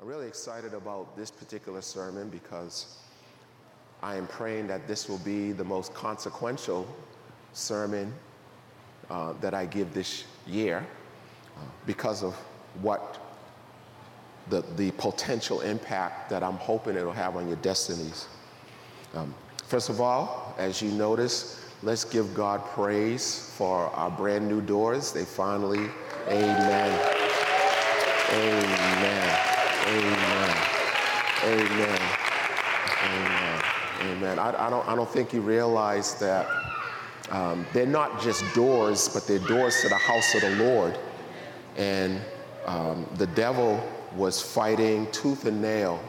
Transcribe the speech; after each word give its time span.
I'm 0.00 0.06
really 0.08 0.26
excited 0.26 0.74
about 0.74 1.16
this 1.16 1.30
particular 1.30 1.80
sermon 1.80 2.28
because 2.28 2.98
I 4.02 4.16
am 4.16 4.26
praying 4.26 4.66
that 4.66 4.86
this 4.86 5.08
will 5.08 5.18
be 5.18 5.52
the 5.52 5.64
most 5.64 5.94
consequential 5.94 6.86
sermon 7.52 8.12
uh, 9.08 9.34
that 9.40 9.54
I 9.54 9.66
give 9.66 9.94
this 9.94 10.24
year 10.46 10.84
uh, 11.56 11.60
because 11.86 12.22
of 12.22 12.34
what 12.82 13.18
the, 14.50 14.62
the 14.76 14.90
potential 14.92 15.60
impact 15.60 16.28
that 16.28 16.42
I'm 16.42 16.56
hoping 16.56 16.96
it'll 16.96 17.12
have 17.12 17.36
on 17.36 17.46
your 17.46 17.56
destinies. 17.58 18.26
Um, 19.14 19.34
first 19.66 19.88
of 19.88 20.00
all, 20.00 20.54
as 20.58 20.82
you 20.82 20.90
notice, 20.90 21.64
let's 21.82 22.04
give 22.04 22.34
God 22.34 22.62
praise 22.70 23.52
for 23.56 23.86
our 23.90 24.10
brand 24.10 24.48
new 24.48 24.60
doors. 24.60 25.12
They 25.12 25.24
finally, 25.24 25.88
amen. 26.28 27.20
Amen. 28.30 29.53
Amen. 29.86 30.56
Amen. 31.44 32.00
Amen. 33.04 33.62
Amen. 34.00 34.38
I, 34.38 34.66
I, 34.66 34.70
don't, 34.70 34.88
I 34.88 34.96
don't 34.96 35.08
think 35.10 35.32
you 35.32 35.42
realize 35.42 36.18
that 36.20 36.46
um, 37.30 37.66
they're 37.72 37.86
not 37.86 38.22
just 38.22 38.42
doors, 38.54 39.08
but 39.08 39.26
they're 39.26 39.38
doors 39.40 39.82
to 39.82 39.88
the 39.88 39.96
house 39.96 40.34
of 40.34 40.40
the 40.40 40.56
Lord. 40.56 40.98
And 41.76 42.20
um, 42.64 43.06
the 43.16 43.26
devil 43.26 43.82
was 44.16 44.40
fighting 44.40 45.10
tooth 45.10 45.44
and 45.44 45.60
nail 45.60 46.00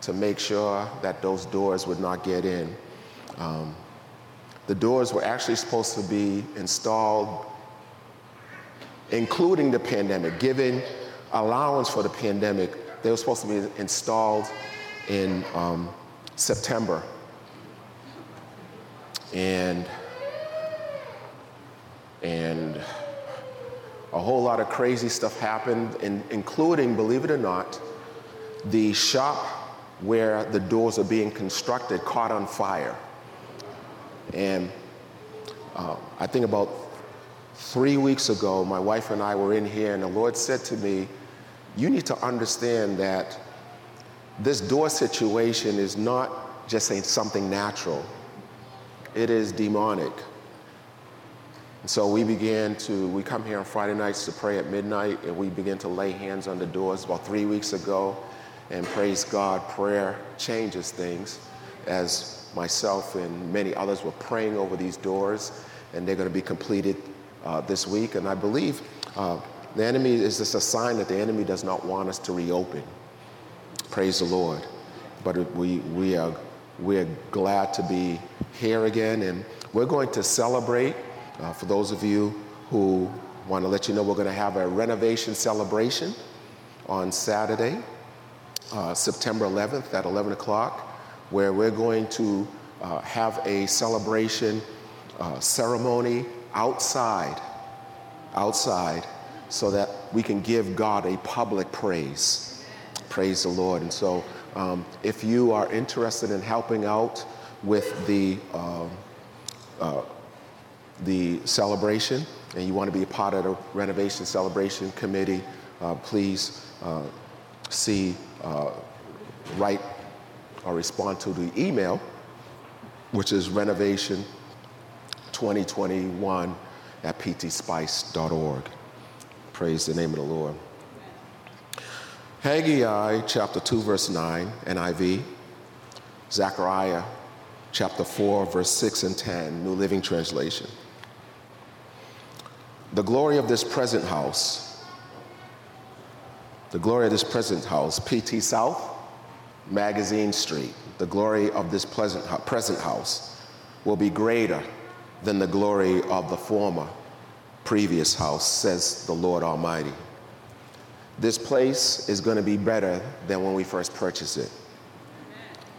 to 0.00 0.12
make 0.12 0.38
sure 0.38 0.88
that 1.02 1.22
those 1.22 1.46
doors 1.46 1.86
would 1.86 2.00
not 2.00 2.24
get 2.24 2.44
in. 2.44 2.74
Um, 3.36 3.74
the 4.66 4.74
doors 4.74 5.12
were 5.12 5.24
actually 5.24 5.56
supposed 5.56 5.94
to 5.94 6.02
be 6.02 6.44
installed, 6.56 7.46
including 9.10 9.70
the 9.70 9.78
pandemic, 9.78 10.40
given 10.40 10.82
allowance 11.32 11.88
for 11.88 12.02
the 12.02 12.08
pandemic. 12.08 12.72
They 13.04 13.10
were 13.10 13.18
supposed 13.18 13.42
to 13.42 13.48
be 13.48 13.68
installed 13.78 14.46
in 15.08 15.44
um, 15.54 15.90
September. 16.36 17.02
And, 19.34 19.84
and 22.22 22.80
a 24.14 24.18
whole 24.18 24.42
lot 24.42 24.58
of 24.58 24.70
crazy 24.70 25.10
stuff 25.10 25.38
happened, 25.38 25.96
in, 25.96 26.24
including, 26.30 26.96
believe 26.96 27.24
it 27.24 27.30
or 27.30 27.36
not, 27.36 27.78
the 28.70 28.94
shop 28.94 29.36
where 30.00 30.44
the 30.46 30.60
doors 30.60 30.98
are 30.98 31.04
being 31.04 31.30
constructed 31.30 32.00
caught 32.06 32.30
on 32.30 32.46
fire. 32.46 32.96
And 34.32 34.72
uh, 35.76 35.96
I 36.18 36.26
think 36.26 36.46
about 36.46 36.70
three 37.52 37.98
weeks 37.98 38.30
ago, 38.30 38.64
my 38.64 38.80
wife 38.80 39.10
and 39.10 39.22
I 39.22 39.34
were 39.34 39.52
in 39.52 39.66
here, 39.66 39.92
and 39.92 40.02
the 40.02 40.08
Lord 40.08 40.38
said 40.38 40.64
to 40.64 40.76
me, 40.78 41.06
You 41.76 41.90
need 41.90 42.06
to 42.06 42.16
understand 42.24 42.98
that 42.98 43.38
this 44.38 44.60
door 44.60 44.88
situation 44.90 45.78
is 45.78 45.96
not 45.96 46.68
just 46.68 46.86
saying 46.86 47.02
something 47.02 47.50
natural, 47.50 48.04
it 49.14 49.30
is 49.30 49.52
demonic. 49.52 50.12
And 51.82 51.90
so 51.90 52.08
we 52.10 52.24
began 52.24 52.74
to, 52.76 53.08
we 53.08 53.22
come 53.22 53.44
here 53.44 53.58
on 53.58 53.64
Friday 53.64 53.94
nights 53.94 54.24
to 54.24 54.32
pray 54.32 54.58
at 54.58 54.70
midnight, 54.70 55.22
and 55.24 55.36
we 55.36 55.50
begin 55.50 55.76
to 55.78 55.88
lay 55.88 56.12
hands 56.12 56.48
on 56.48 56.58
the 56.58 56.66
doors 56.66 57.04
about 57.04 57.26
three 57.26 57.44
weeks 57.44 57.74
ago. 57.74 58.16
And 58.70 58.86
praise 58.86 59.24
God, 59.24 59.60
prayer 59.68 60.18
changes 60.38 60.90
things 60.90 61.38
as 61.86 62.48
myself 62.56 63.14
and 63.14 63.52
many 63.52 63.74
others 63.74 64.02
were 64.02 64.12
praying 64.12 64.56
over 64.56 64.76
these 64.76 64.96
doors, 64.96 65.64
and 65.92 66.08
they're 66.08 66.16
going 66.16 66.28
to 66.28 66.34
be 66.34 66.40
completed 66.40 66.96
uh, 67.44 67.60
this 67.60 67.86
week. 67.86 68.14
And 68.14 68.26
I 68.26 68.34
believe 68.34 68.80
uh, 69.16 69.38
the 69.76 69.84
enemy 69.84 70.14
is 70.14 70.38
just 70.38 70.54
a 70.54 70.60
sign 70.60 70.98
that 70.98 71.08
the 71.08 71.16
enemy 71.16 71.44
does 71.44 71.64
not 71.64 71.84
want 71.84 72.08
us 72.08 72.18
to 72.20 72.32
reopen. 72.32 72.82
Praise 73.90 74.18
the 74.20 74.24
Lord. 74.24 74.62
But 75.22 75.36
we, 75.56 75.78
we, 75.78 76.16
are, 76.16 76.34
we 76.78 76.98
are 76.98 77.08
glad 77.30 77.72
to 77.74 77.82
be 77.84 78.20
here 78.58 78.84
again, 78.84 79.22
and 79.22 79.44
we're 79.72 79.86
going 79.86 80.10
to 80.12 80.22
celebrate 80.22 80.94
uh, 81.40 81.52
for 81.52 81.66
those 81.66 81.90
of 81.90 82.04
you 82.04 82.34
who 82.70 83.10
want 83.48 83.64
to 83.64 83.68
let 83.68 83.88
you 83.88 83.94
know, 83.94 84.02
we're 84.02 84.14
going 84.14 84.26
to 84.26 84.32
have 84.32 84.56
a 84.56 84.66
renovation 84.66 85.34
celebration 85.34 86.14
on 86.86 87.10
Saturday, 87.10 87.78
uh, 88.72 88.94
September 88.94 89.44
11th 89.46 89.92
at 89.92 90.04
11 90.04 90.32
o'clock, 90.32 90.80
where 91.30 91.52
we're 91.52 91.70
going 91.70 92.06
to 92.08 92.46
uh, 92.82 93.00
have 93.00 93.40
a 93.44 93.66
celebration 93.66 94.60
uh, 95.18 95.38
ceremony 95.40 96.24
outside, 96.54 97.40
outside, 98.34 99.06
so 99.54 99.70
that 99.70 99.88
we 100.12 100.20
can 100.20 100.40
give 100.40 100.74
God 100.74 101.06
a 101.06 101.16
public 101.18 101.70
praise. 101.70 102.64
Praise 103.08 103.44
the 103.44 103.50
Lord. 103.50 103.82
And 103.82 103.92
so, 103.92 104.24
um, 104.56 104.84
if 105.04 105.22
you 105.22 105.52
are 105.52 105.72
interested 105.72 106.32
in 106.32 106.42
helping 106.42 106.84
out 106.84 107.24
with 107.62 108.04
the 108.08 108.36
um, 108.52 108.90
uh, 109.80 110.02
the 111.04 111.40
celebration 111.46 112.26
and 112.56 112.66
you 112.66 112.74
want 112.74 112.92
to 112.92 112.96
be 112.96 113.04
a 113.04 113.06
part 113.06 113.34
of 113.34 113.44
the 113.44 113.56
renovation 113.74 114.26
celebration 114.26 114.90
committee, 114.92 115.40
uh, 115.80 115.94
please 115.96 116.66
uh, 116.82 117.02
see, 117.68 118.16
uh, 118.42 118.70
write 119.56 119.80
or 120.64 120.74
respond 120.74 121.20
to 121.20 121.30
the 121.30 121.50
email, 121.60 122.00
which 123.12 123.32
is 123.32 123.50
renovation 123.50 124.24
2021 125.32 126.54
at 127.04 127.18
ptspice.org. 127.18 128.64
Praise 129.54 129.86
the 129.86 129.94
name 129.94 130.10
of 130.10 130.16
the 130.16 130.22
Lord. 130.22 130.56
Haggai 132.40 133.20
chapter 133.20 133.60
2, 133.60 133.82
verse 133.82 134.10
9, 134.10 134.50
NIV. 134.66 135.22
Zechariah 136.28 137.04
chapter 137.70 138.02
4, 138.02 138.46
verse 138.46 138.72
6 138.72 139.04
and 139.04 139.16
10, 139.16 139.62
New 139.62 139.74
Living 139.74 140.02
Translation. 140.02 140.66
The 142.94 143.04
glory 143.04 143.36
of 143.36 143.46
this 143.46 143.62
present 143.62 144.04
house, 144.04 144.84
the 146.72 146.80
glory 146.80 147.04
of 147.04 147.12
this 147.12 147.22
present 147.22 147.64
house, 147.64 148.00
PT 148.00 148.42
South, 148.42 148.82
Magazine 149.70 150.32
Street, 150.32 150.74
the 150.98 151.06
glory 151.06 151.52
of 151.52 151.70
this 151.70 151.84
present 151.84 152.80
house 152.80 153.40
will 153.84 153.96
be 153.96 154.10
greater 154.10 154.64
than 155.22 155.38
the 155.38 155.46
glory 155.46 156.02
of 156.10 156.28
the 156.28 156.36
former 156.36 156.88
previous 157.64 158.14
house, 158.14 158.46
says 158.46 159.06
the 159.06 159.12
Lord 159.12 159.42
Almighty. 159.42 159.92
This 161.18 161.38
place 161.38 162.08
is 162.08 162.20
going 162.20 162.36
to 162.36 162.42
be 162.42 162.56
better 162.56 163.00
than 163.26 163.42
when 163.42 163.54
we 163.54 163.64
first 163.64 163.94
purchased 163.94 164.36
it. 164.36 164.50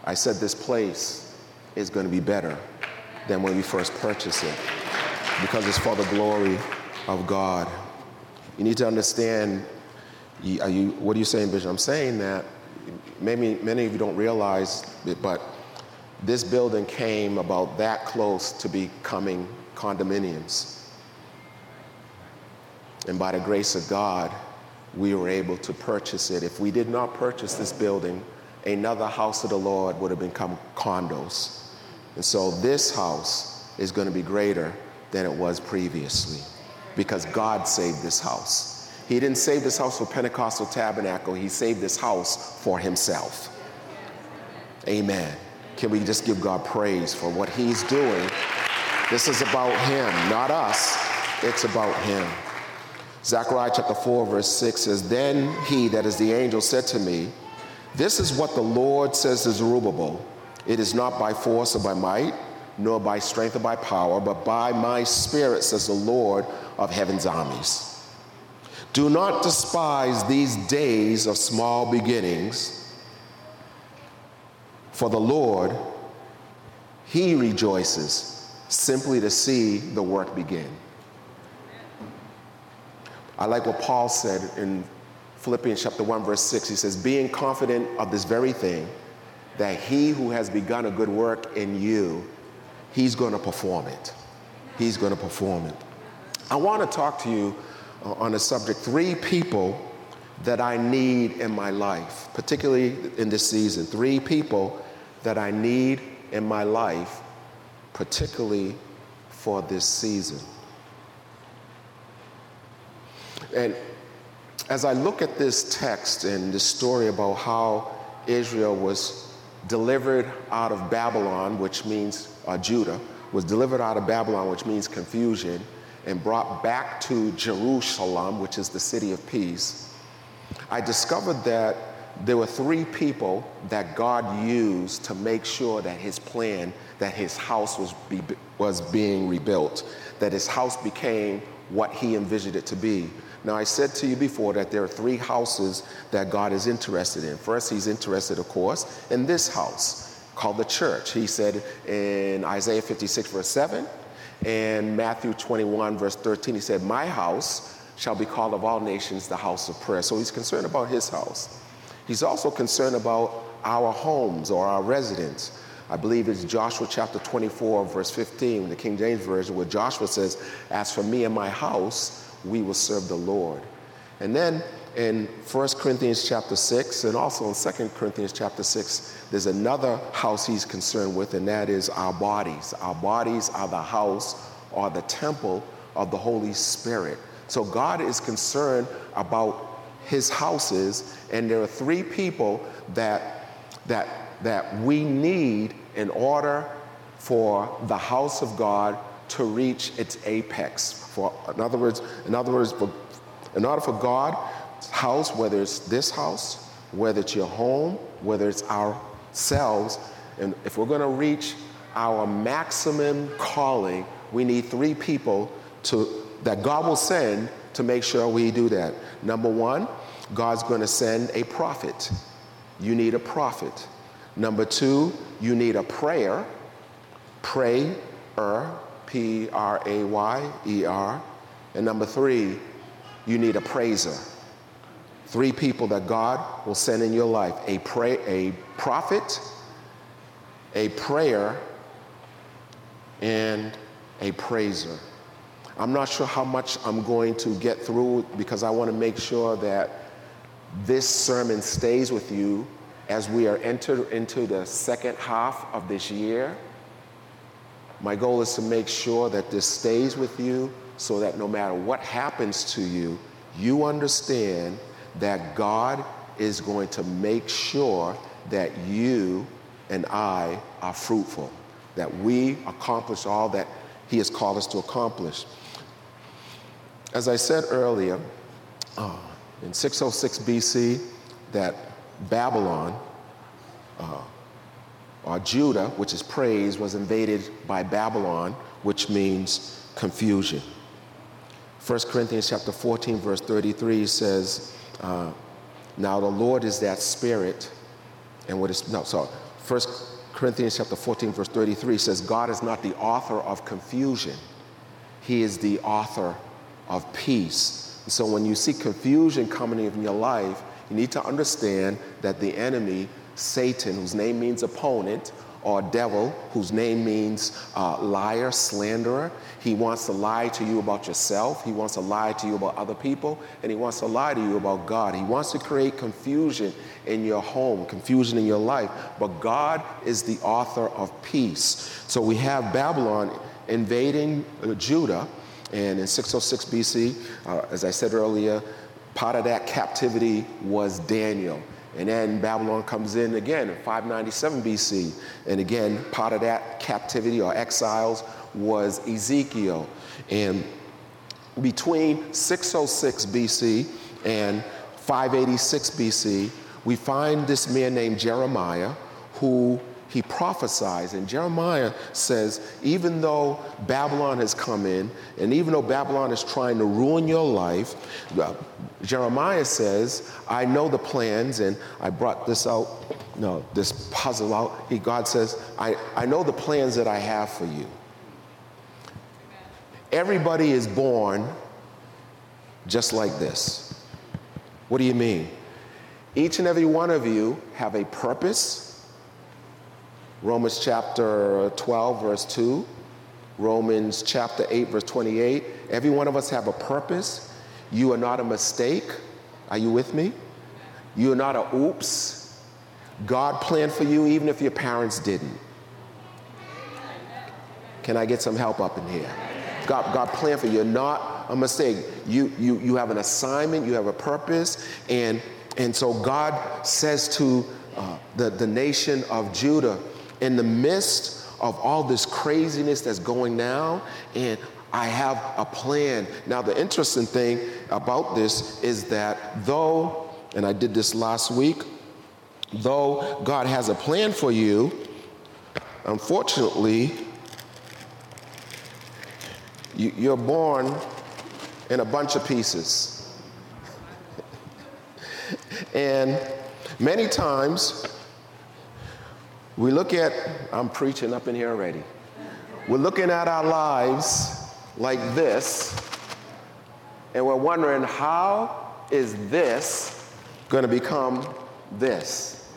I 0.04 0.14
said 0.14 0.36
this 0.36 0.54
place 0.54 1.36
is 1.74 1.90
going 1.90 2.06
to 2.06 2.12
be 2.12 2.20
better 2.20 2.56
than 3.28 3.42
when 3.42 3.56
we 3.56 3.62
first 3.62 3.92
purchased 3.94 4.44
it 4.44 4.54
because 5.40 5.66
it's 5.66 5.78
for 5.78 5.94
the 5.94 6.04
glory 6.04 6.58
of 7.08 7.26
God. 7.26 7.68
You 8.56 8.64
need 8.64 8.76
to 8.78 8.86
understand 8.86 9.64
are 10.60 10.68
you, 10.68 10.90
what 10.98 11.16
are 11.16 11.18
you 11.18 11.24
saying, 11.24 11.50
Bishop? 11.50 11.70
I'm 11.70 11.78
saying 11.78 12.18
that 12.18 12.44
maybe 13.20 13.54
many 13.62 13.86
of 13.86 13.92
you 13.92 13.98
don't 13.98 14.16
realize 14.16 14.84
it, 15.06 15.20
but 15.22 15.40
this 16.22 16.44
building 16.44 16.84
came 16.86 17.38
about 17.38 17.78
that 17.78 18.04
close 18.04 18.52
to 18.52 18.68
becoming 18.68 19.48
condominiums. 19.74 20.85
And 23.06 23.18
by 23.18 23.32
the 23.32 23.40
grace 23.40 23.74
of 23.74 23.88
God, 23.88 24.32
we 24.96 25.14
were 25.14 25.28
able 25.28 25.56
to 25.58 25.72
purchase 25.72 26.30
it. 26.30 26.42
If 26.42 26.58
we 26.58 26.70
did 26.70 26.88
not 26.88 27.14
purchase 27.14 27.54
this 27.54 27.72
building, 27.72 28.22
another 28.64 29.06
house 29.06 29.44
of 29.44 29.50
the 29.50 29.58
Lord 29.58 29.98
would 30.00 30.10
have 30.10 30.20
become 30.20 30.58
condos. 30.74 31.68
And 32.14 32.24
so 32.24 32.50
this 32.50 32.94
house 32.94 33.68
is 33.78 33.92
going 33.92 34.08
to 34.08 34.14
be 34.14 34.22
greater 34.22 34.72
than 35.10 35.26
it 35.26 35.32
was 35.32 35.60
previously 35.60 36.40
because 36.96 37.26
God 37.26 37.68
saved 37.68 38.02
this 38.02 38.18
house. 38.18 38.90
He 39.08 39.20
didn't 39.20 39.38
save 39.38 39.62
this 39.62 39.78
house 39.78 39.98
for 39.98 40.06
Pentecostal 40.06 40.66
Tabernacle, 40.66 41.34
He 41.34 41.48
saved 41.48 41.80
this 41.80 41.96
house 41.96 42.60
for 42.62 42.78
Himself. 42.78 43.52
Amen. 44.88 45.36
Can 45.76 45.90
we 45.90 46.00
just 46.00 46.24
give 46.24 46.40
God 46.40 46.64
praise 46.64 47.14
for 47.14 47.28
what 47.28 47.48
He's 47.50 47.82
doing? 47.84 48.30
This 49.10 49.28
is 49.28 49.42
about 49.42 49.78
Him, 49.86 50.06
not 50.30 50.50
us. 50.50 50.96
It's 51.42 51.64
about 51.64 51.94
Him. 52.02 52.26
Zechariah 53.26 53.72
chapter 53.74 53.94
4, 53.94 54.26
verse 54.26 54.48
6 54.48 54.82
says, 54.82 55.08
Then 55.08 55.52
he, 55.64 55.88
that 55.88 56.06
is 56.06 56.16
the 56.16 56.32
angel, 56.32 56.60
said 56.60 56.86
to 56.88 57.00
me, 57.00 57.32
This 57.96 58.20
is 58.20 58.32
what 58.32 58.54
the 58.54 58.60
Lord 58.60 59.16
says 59.16 59.42
to 59.42 59.50
Zerubbabel. 59.50 60.24
It 60.64 60.78
is 60.78 60.94
not 60.94 61.18
by 61.18 61.32
force 61.32 61.74
or 61.74 61.82
by 61.82 61.94
might, 61.94 62.34
nor 62.78 63.00
by 63.00 63.18
strength 63.18 63.56
or 63.56 63.58
by 63.58 63.74
power, 63.74 64.20
but 64.20 64.44
by 64.44 64.70
my 64.70 65.02
spirit, 65.02 65.64
says 65.64 65.88
the 65.88 65.92
Lord 65.92 66.46
of 66.78 66.92
heaven's 66.92 67.26
armies. 67.26 68.00
Do 68.92 69.10
not 69.10 69.42
despise 69.42 70.22
these 70.28 70.54
days 70.68 71.26
of 71.26 71.36
small 71.36 71.90
beginnings, 71.90 72.94
for 74.92 75.10
the 75.10 75.18
Lord, 75.18 75.76
He 77.06 77.34
rejoices 77.34 78.54
simply 78.68 79.20
to 79.20 79.30
see 79.30 79.78
the 79.78 80.02
work 80.02 80.32
begin. 80.36 80.70
I 83.38 83.44
like 83.46 83.66
what 83.66 83.80
Paul 83.80 84.08
said 84.08 84.50
in 84.58 84.84
Philippians 85.36 85.82
chapter 85.82 86.02
1, 86.02 86.24
verse 86.24 86.40
6, 86.42 86.68
he 86.68 86.74
says, 86.74 86.96
Being 86.96 87.28
confident 87.28 87.86
of 87.98 88.10
this 88.10 88.24
very 88.24 88.52
thing, 88.52 88.88
that 89.58 89.78
he 89.78 90.10
who 90.10 90.30
has 90.30 90.50
begun 90.50 90.86
a 90.86 90.90
good 90.90 91.08
work 91.08 91.56
in 91.56 91.80
you, 91.80 92.26
he's 92.92 93.14
going 93.14 93.32
to 93.32 93.38
perform 93.38 93.86
it. 93.86 94.14
He's 94.78 94.96
going 94.96 95.14
to 95.14 95.20
perform 95.20 95.66
it. 95.66 95.76
I 96.50 96.56
want 96.56 96.88
to 96.88 96.96
talk 96.96 97.18
to 97.22 97.30
you 97.30 97.56
uh, 98.04 98.12
on 98.12 98.34
a 98.34 98.38
subject 98.38 98.80
three 98.80 99.14
people 99.14 99.80
that 100.44 100.60
I 100.60 100.76
need 100.76 101.32
in 101.32 101.50
my 101.50 101.70
life, 101.70 102.28
particularly 102.34 102.96
in 103.16 103.28
this 103.28 103.48
season. 103.48 103.86
Three 103.86 104.20
people 104.20 104.84
that 105.22 105.38
I 105.38 105.50
need 105.50 106.00
in 106.32 106.46
my 106.46 106.62
life, 106.62 107.20
particularly 107.94 108.74
for 109.30 109.62
this 109.62 109.84
season. 109.84 110.40
And 113.56 113.74
as 114.68 114.84
I 114.84 114.92
look 114.92 115.22
at 115.22 115.38
this 115.38 115.78
text 115.78 116.24
and 116.24 116.52
this 116.52 116.62
story 116.62 117.08
about 117.08 117.34
how 117.34 117.90
Israel 118.26 118.76
was 118.76 119.32
delivered 119.66 120.30
out 120.50 120.72
of 120.72 120.90
Babylon, 120.90 121.58
which 121.58 121.86
means 121.86 122.28
uh, 122.46 122.58
Judah, 122.58 123.00
was 123.32 123.44
delivered 123.44 123.80
out 123.80 123.96
of 123.96 124.06
Babylon, 124.06 124.50
which 124.50 124.66
means 124.66 124.86
confusion, 124.86 125.62
and 126.04 126.22
brought 126.22 126.62
back 126.62 127.00
to 127.00 127.32
Jerusalem, 127.32 128.40
which 128.40 128.58
is 128.58 128.68
the 128.68 128.78
city 128.78 129.12
of 129.12 129.26
peace, 129.26 129.94
I 130.70 130.80
discovered 130.80 131.42
that 131.44 131.76
there 132.24 132.36
were 132.36 132.46
three 132.46 132.84
people 132.84 133.50
that 133.68 133.96
God 133.96 134.46
used 134.46 135.04
to 135.04 135.14
make 135.14 135.44
sure 135.44 135.82
that 135.82 135.98
his 135.98 136.18
plan, 136.18 136.72
that 136.98 137.14
his 137.14 137.36
house 137.36 137.78
was, 137.78 137.94
be, 138.08 138.20
was 138.58 138.80
being 138.80 139.28
rebuilt, 139.28 139.84
that 140.18 140.32
his 140.32 140.46
house 140.46 140.76
became 140.82 141.42
what 141.70 141.92
he 141.92 142.16
envisioned 142.16 142.56
it 142.56 142.66
to 142.66 142.76
be. 142.76 143.10
Now, 143.46 143.54
I 143.54 143.62
said 143.62 143.94
to 143.94 144.08
you 144.08 144.16
before 144.16 144.52
that 144.54 144.72
there 144.72 144.82
are 144.82 144.88
three 144.88 145.16
houses 145.16 145.84
that 146.10 146.30
God 146.30 146.52
is 146.52 146.66
interested 146.66 147.22
in. 147.22 147.36
First, 147.36 147.70
He's 147.70 147.86
interested, 147.86 148.40
of 148.40 148.48
course, 148.48 149.08
in 149.12 149.24
this 149.24 149.46
house 149.46 150.20
called 150.34 150.56
the 150.56 150.64
church. 150.64 151.12
He 151.12 151.28
said 151.28 151.62
in 151.86 152.44
Isaiah 152.44 152.82
56, 152.82 153.30
verse 153.30 153.46
7, 153.46 153.86
and 154.44 154.96
Matthew 154.96 155.32
21, 155.32 155.96
verse 155.96 156.16
13, 156.16 156.56
He 156.56 156.60
said, 156.60 156.82
My 156.82 157.06
house 157.06 157.80
shall 157.96 158.16
be 158.16 158.26
called 158.26 158.52
of 158.52 158.64
all 158.64 158.80
nations 158.80 159.28
the 159.28 159.36
house 159.36 159.68
of 159.68 159.80
prayer. 159.80 160.02
So 160.02 160.18
He's 160.18 160.32
concerned 160.32 160.66
about 160.66 160.88
His 160.88 161.08
house. 161.08 161.62
He's 162.08 162.24
also 162.24 162.50
concerned 162.50 162.96
about 162.96 163.44
our 163.64 163.92
homes 163.92 164.50
or 164.50 164.66
our 164.66 164.82
residence. 164.82 165.62
I 165.88 165.96
believe 165.96 166.28
it's 166.28 166.42
Joshua 166.42 166.88
chapter 166.90 167.20
24, 167.20 167.86
verse 167.86 168.10
15, 168.10 168.68
the 168.68 168.74
King 168.74 168.98
James 168.98 169.24
Version, 169.24 169.54
where 169.54 169.66
Joshua 169.66 170.08
says, 170.08 170.42
As 170.70 170.92
for 170.92 171.04
me 171.04 171.22
and 171.24 171.34
my 171.34 171.48
house, 171.48 172.25
we 172.44 172.62
will 172.62 172.74
serve 172.74 173.08
the 173.08 173.16
Lord. 173.16 173.62
And 174.20 174.34
then 174.34 174.62
in 174.96 175.26
1 175.26 175.68
Corinthians 175.76 176.26
chapter 176.26 176.56
6 176.56 177.04
and 177.04 177.16
also 177.16 177.48
in 177.48 177.54
2 177.54 177.88
Corinthians 177.90 178.32
chapter 178.32 178.62
6, 178.62 179.26
there's 179.30 179.46
another 179.46 179.98
house 180.12 180.46
he's 180.46 180.64
concerned 180.64 181.14
with, 181.14 181.34
and 181.34 181.46
that 181.48 181.68
is 181.68 181.88
our 181.90 182.12
bodies. 182.14 182.72
Our 182.80 182.94
bodies 182.94 183.50
are 183.50 183.68
the 183.68 183.82
house 183.82 184.50
or 184.72 184.88
the 184.88 185.02
temple 185.02 185.62
of 185.94 186.10
the 186.10 186.16
Holy 186.16 186.54
Spirit. 186.54 187.18
So 187.48 187.62
God 187.62 188.00
is 188.00 188.20
concerned 188.20 188.86
about 189.14 189.82
his 190.06 190.30
houses, 190.30 191.16
and 191.32 191.50
there 191.50 191.60
are 191.60 191.66
three 191.66 192.02
people 192.02 192.64
that, 192.94 193.46
that, 193.86 194.08
that 194.42 194.78
we 194.80 195.04
need 195.04 195.74
in 195.94 196.10
order 196.10 196.68
for 197.18 197.76
the 197.86 197.96
house 197.96 198.40
of 198.40 198.56
God 198.56 198.96
to 199.28 199.44
reach 199.44 199.92
its 199.98 200.18
apex. 200.24 200.92
For, 200.92 201.32
in 201.54 201.60
other 201.60 201.78
words, 201.78 202.02
in 202.26 202.34
other 202.34 202.52
words, 202.52 202.72
for, 202.72 202.92
in 203.54 203.64
order 203.64 203.80
for 203.80 203.92
God's 203.92 204.90
house, 204.90 205.34
whether 205.34 205.60
it's 205.62 205.80
this 205.80 206.10
house, 206.10 206.68
whether 206.92 207.20
it's 207.20 207.34
your 207.34 207.46
home, 207.46 207.94
whether 208.22 208.48
it's 208.48 208.62
ourselves, 208.64 209.98
and 210.38 210.54
if 210.64 210.76
we're 210.76 210.86
going 210.86 211.00
to 211.00 211.06
reach 211.06 211.54
our 211.94 212.26
maximum 212.26 213.30
calling, 213.38 214.04
we 214.32 214.44
need 214.44 214.66
three 214.66 214.94
people 214.94 215.50
to, 215.84 216.26
that 216.44 216.62
God 216.62 216.86
will 216.86 216.96
send 216.96 217.48
to 217.74 217.82
make 217.82 218.04
sure 218.04 218.28
we 218.28 218.50
do 218.50 218.68
that. 218.68 218.94
Number 219.22 219.48
one, 219.48 219.88
God's 220.34 220.62
going 220.62 220.80
to 220.80 220.86
send 220.86 221.30
a 221.34 221.44
prophet. 221.44 222.10
You 222.80 222.94
need 222.94 223.14
a 223.14 223.18
prophet. 223.18 223.86
Number 224.36 224.64
two, 224.64 225.12
you 225.40 225.54
need 225.54 225.76
a 225.76 225.82
prayer. 225.82 226.44
Prayer, 227.42 227.94
P 229.16 229.48
R 229.50 229.80
A 229.86 230.04
Y 230.04 230.52
E 230.66 230.84
R. 230.84 231.22
And 231.74 231.86
number 231.86 232.04
three, 232.04 232.58
you 233.24 233.38
need 233.38 233.56
a 233.56 233.62
praiser. 233.62 234.14
Three 235.28 235.52
people 235.52 235.86
that 235.88 236.06
God 236.06 236.66
will 236.66 236.74
send 236.74 237.02
in 237.02 237.14
your 237.14 237.24
life 237.24 237.54
a, 237.66 237.78
pray, 237.78 238.18
a 238.26 238.52
prophet, 238.76 239.40
a 240.74 240.90
prayer, 240.90 241.58
and 243.22 243.72
a 244.20 244.32
praiser. 244.32 244.98
I'm 245.78 245.94
not 245.94 246.10
sure 246.10 246.26
how 246.26 246.44
much 246.44 246.76
I'm 246.84 247.02
going 247.02 247.36
to 247.36 247.58
get 247.58 247.80
through 247.80 248.26
because 248.36 248.62
I 248.62 248.68
want 248.68 248.90
to 248.90 248.96
make 248.96 249.16
sure 249.16 249.56
that 249.56 250.10
this 250.84 251.08
sermon 251.08 251.62
stays 251.62 252.12
with 252.12 252.30
you 252.30 252.66
as 253.08 253.30
we 253.30 253.46
are 253.46 253.56
entered 253.58 254.10
into 254.10 254.46
the 254.46 254.66
second 254.66 255.16
half 255.16 255.66
of 255.72 255.88
this 255.88 256.10
year. 256.10 256.54
My 258.00 258.14
goal 258.14 258.42
is 258.42 258.54
to 258.54 258.62
make 258.62 258.88
sure 258.88 259.30
that 259.30 259.50
this 259.50 259.66
stays 259.66 260.16
with 260.16 260.38
you 260.38 260.72
so 260.96 261.20
that 261.20 261.38
no 261.38 261.48
matter 261.48 261.74
what 261.74 262.00
happens 262.00 262.72
to 262.74 262.82
you, 262.82 263.18
you 263.58 263.84
understand 263.84 264.78
that 265.18 265.54
God 265.54 266.04
is 266.38 266.60
going 266.60 266.88
to 266.88 267.02
make 267.04 267.48
sure 267.48 268.16
that 268.50 268.76
you 268.86 269.46
and 269.88 270.04
I 270.06 270.60
are 270.82 270.92
fruitful, 270.92 271.50
that 271.94 272.14
we 272.18 272.52
accomplish 272.66 273.24
all 273.24 273.48
that 273.50 273.66
He 274.08 274.18
has 274.18 274.28
called 274.28 274.56
us 274.56 274.66
to 274.68 274.78
accomplish. 274.78 275.46
As 277.14 277.28
I 277.28 277.36
said 277.36 277.64
earlier, 277.70 278.20
uh, 278.98 279.16
in 279.62 279.72
606 279.72 280.38
BC, 280.40 281.00
that 281.52 281.74
Babylon, 282.28 282.98
uh, 283.98 284.20
uh, 285.26 285.38
Judah, 285.40 285.88
which 285.90 286.12
is 286.12 286.22
praise, 286.22 286.78
was 286.78 286.94
invaded 286.94 287.42
by 287.66 287.82
Babylon, 287.82 288.52
which 288.82 289.08
means 289.08 289.84
confusion. 289.96 290.62
1 291.84 292.00
Corinthians 292.08 292.48
chapter 292.48 292.72
14, 292.72 293.18
verse 293.18 293.40
33 293.40 294.06
says, 294.06 294.76
uh, 295.00 295.32
Now 295.96 296.20
the 296.20 296.26
Lord 296.26 296.64
is 296.64 296.78
that 296.80 296.98
spirit, 296.98 297.70
and 298.48 298.60
what 298.60 298.70
is, 298.70 298.90
no, 298.90 299.02
sorry, 299.02 299.28
1 299.66 299.80
Corinthians 300.32 300.76
chapter 300.76 300.96
14, 300.96 301.32
verse 301.32 301.48
33 301.48 301.98
says, 301.98 302.20
God 302.20 302.50
is 302.50 302.62
not 302.62 302.82
the 302.82 302.94
author 302.96 303.40
of 303.40 303.64
confusion, 303.64 304.36
He 305.22 305.42
is 305.42 305.58
the 305.58 305.80
author 305.80 306.34
of 306.88 307.10
peace. 307.12 308.02
So 308.06 308.24
when 308.24 308.46
you 308.46 308.54
see 308.54 308.72
confusion 308.72 309.48
coming 309.48 309.80
in 309.80 310.02
your 310.02 310.14
life, 310.14 310.62
you 310.88 310.96
need 310.96 311.10
to 311.12 311.24
understand 311.24 311.98
that 312.20 312.38
the 312.38 312.56
enemy 312.56 313.08
Satan, 313.36 313.94
whose 313.94 314.14
name 314.14 314.40
means 314.40 314.62
opponent, 314.62 315.32
or 315.66 315.82
devil, 315.82 316.30
whose 316.52 316.70
name 316.70 317.04
means 317.04 317.60
uh, 317.74 318.00
liar, 318.00 318.52
slanderer. 318.52 319.32
He 319.58 319.74
wants 319.74 320.06
to 320.06 320.12
lie 320.12 320.46
to 320.50 320.64
you 320.64 320.78
about 320.78 321.08
yourself. 321.08 321.64
He 321.64 321.72
wants 321.72 321.94
to 321.94 322.00
lie 322.00 322.34
to 322.34 322.46
you 322.46 322.54
about 322.54 322.76
other 322.76 322.94
people. 322.94 323.36
And 323.64 323.72
he 323.72 323.76
wants 323.76 323.98
to 323.98 324.06
lie 324.06 324.32
to 324.32 324.40
you 324.40 324.58
about 324.58 324.86
God. 324.86 325.16
He 325.16 325.24
wants 325.24 325.50
to 325.52 325.58
create 325.58 325.98
confusion 325.98 326.72
in 327.06 327.24
your 327.24 327.42
home, 327.42 327.84
confusion 327.86 328.38
in 328.38 328.46
your 328.46 328.60
life. 328.60 328.90
But 329.18 329.40
God 329.40 329.82
is 330.04 330.22
the 330.22 330.38
author 330.38 330.86
of 330.90 331.10
peace. 331.24 332.04
So 332.06 332.20
we 332.20 332.36
have 332.36 332.72
Babylon 332.72 333.36
invading 333.66 334.44
uh, 334.62 334.74
Judah. 334.74 335.26
And 335.72 335.98
in 335.98 336.06
606 336.06 336.64
BC, 336.66 337.16
uh, 337.44 337.66
as 337.72 337.82
I 337.82 337.90
said 337.90 338.14
earlier, 338.14 338.62
part 339.16 339.34
of 339.34 339.42
that 339.44 339.66
captivity 339.66 340.46
was 340.62 341.00
Daniel. 341.00 341.60
And 341.96 342.08
then 342.08 342.40
Babylon 342.40 342.82
comes 342.82 343.16
in 343.16 343.34
again 343.36 343.70
in 343.70 343.76
597 343.76 344.62
BC. 344.62 345.12
And 345.46 345.60
again, 345.60 346.04
part 346.12 346.32
of 346.32 346.40
that 346.42 346.78
captivity 346.80 347.40
or 347.40 347.54
exiles 347.54 348.22
was 348.54 349.06
Ezekiel. 349.08 349.88
And 350.30 350.64
between 351.60 352.32
606 352.32 353.26
BC 353.26 353.86
and 354.24 354.62
586 354.96 355.90
BC, 355.90 356.50
we 356.84 356.96
find 356.96 357.46
this 357.46 357.72
man 357.72 357.94
named 357.94 358.18
Jeremiah 358.18 358.92
who 359.34 359.80
he 360.08 360.22
prophesies. 360.22 361.14
And 361.14 361.28
Jeremiah 361.28 361.92
says, 362.12 362.60
even 362.82 363.20
though 363.20 363.58
Babylon 363.86 364.38
has 364.38 364.54
come 364.54 364.86
in, 364.86 365.10
and 365.38 365.52
even 365.52 365.72
though 365.72 365.82
Babylon 365.82 366.32
is 366.32 366.44
trying 366.44 366.78
to 366.78 366.84
ruin 366.84 367.26
your 367.26 367.44
life, 367.44 367.94
Jeremiah 369.06 369.64
says, 369.64 370.30
I 370.48 370.64
know 370.64 370.88
the 370.88 370.98
plans, 370.98 371.60
and 371.60 371.76
I 372.00 372.10
brought 372.10 372.46
this 372.46 372.66
out, 372.66 372.88
no, 373.38 373.64
this 373.72 374.08
puzzle 374.12 374.52
out. 374.52 374.86
He, 374.88 374.98
God 374.98 375.28
says, 375.28 375.62
I, 375.78 375.96
I 376.14 376.26
know 376.26 376.42
the 376.42 376.52
plans 376.52 376.94
that 376.96 377.06
I 377.06 377.18
have 377.18 377.50
for 377.50 377.66
you. 377.66 377.86
Everybody 380.12 380.72
is 380.72 380.86
born 380.86 381.48
just 382.86 383.12
like 383.12 383.38
this. 383.38 384.04
What 384.88 384.98
do 384.98 385.04
you 385.04 385.14
mean? 385.14 385.48
Each 386.34 386.58
and 386.58 386.68
every 386.68 386.84
one 386.84 387.10
of 387.10 387.26
you 387.26 387.60
have 387.74 387.94
a 387.94 388.04
purpose. 388.04 389.06
Romans 390.42 390.78
chapter 390.78 391.70
12, 391.76 392.22
verse 392.22 392.44
2. 392.44 392.86
Romans 393.58 394.22
chapter 394.22 394.66
8, 394.68 394.88
verse 394.88 395.02
28. 395.04 395.64
Every 395.90 396.10
one 396.10 396.28
of 396.28 396.36
us 396.36 396.50
have 396.50 396.68
a 396.68 396.72
purpose. 396.72 397.52
You 397.92 398.12
are 398.12 398.18
not 398.18 398.40
a 398.40 398.44
mistake. 398.44 399.04
Are 399.70 399.78
you 399.78 399.90
with 399.90 400.14
me? 400.14 400.32
You 401.16 401.32
are 401.32 401.36
not 401.36 401.56
a 401.56 401.74
oops. 401.74 402.60
God 403.24 403.60
planned 403.60 403.92
for 403.92 404.04
you 404.04 404.26
even 404.26 404.48
if 404.48 404.60
your 404.60 404.70
parents 404.70 405.18
didn't. 405.18 405.58
Can 408.02 408.16
I 408.16 408.26
get 408.26 408.42
some 408.42 408.54
help 408.54 408.78
up 408.80 408.98
in 408.98 409.08
here? 409.08 409.30
God, 409.86 410.12
God 410.14 410.28
planned 410.28 410.60
for 410.60 410.66
you. 410.66 410.74
You're 410.74 410.84
not 410.84 411.46
a 411.48 411.56
mistake. 411.56 412.04
You, 412.26 412.52
you, 412.58 412.78
you 412.80 412.96
have 412.96 413.10
an 413.10 413.18
assignment, 413.18 413.86
you 413.86 413.94
have 413.94 414.06
a 414.06 414.12
purpose, 414.12 414.86
and, 415.08 415.40
and 415.76 415.94
so 415.94 416.12
God 416.12 416.86
says 416.86 417.28
to 417.36 417.64
uh, 417.96 418.18
the, 418.36 418.50
the 418.50 418.66
nation 418.66 419.24
of 419.30 419.52
Judah, 419.52 419.98
in 420.40 420.56
the 420.56 420.62
midst 420.62 421.46
of 421.60 421.78
all 421.80 422.02
this 422.02 422.26
craziness 422.26 423.00
that's 423.00 423.18
going 423.18 423.56
now, 423.56 424.02
and 424.34 424.58
I 424.92 425.06
have 425.06 425.42
a 425.56 425.64
plan. 425.64 426.26
Now, 426.46 426.62
the 426.62 426.78
interesting 426.78 427.26
thing 427.26 427.58
about 427.90 428.34
this 428.34 428.82
is 428.82 429.04
that 429.04 429.64
though, 429.64 430.30
and 430.54 430.66
I 430.66 430.72
did 430.72 430.94
this 430.94 431.14
last 431.14 431.50
week, 431.50 431.82
though 432.72 433.40
God 433.44 433.66
has 433.66 433.88
a 433.88 433.94
plan 433.94 434.32
for 434.32 434.50
you, 434.50 434.92
unfortunately, 436.04 437.12
you, 439.96 440.32
are 440.32 440.36
born 440.36 440.94
in 441.90 442.00
a 442.00 442.04
bunch 442.04 442.36
of 442.36 442.46
pieces. 442.46 443.34
and 445.94 446.38
many 446.98 447.28
times 447.28 448.06
we 449.76 449.90
look 449.90 450.12
at, 450.12 450.32
I'm 450.72 450.88
preaching 450.88 451.32
up 451.32 451.48
in 451.48 451.54
here 451.54 451.70
already. 451.70 452.02
We're 452.88 452.98
looking 452.98 453.30
at 453.30 453.48
our 453.48 453.64
lives 453.64 454.70
like 454.96 455.18
this, 455.34 455.94
and 457.36 457.44
we're 457.44 457.54
wondering 457.54 458.02
how 458.02 458.94
is 459.10 459.34
this 459.50 460.32
going 460.70 460.80
to 460.80 460.88
become 460.88 461.46
this? 461.98 462.72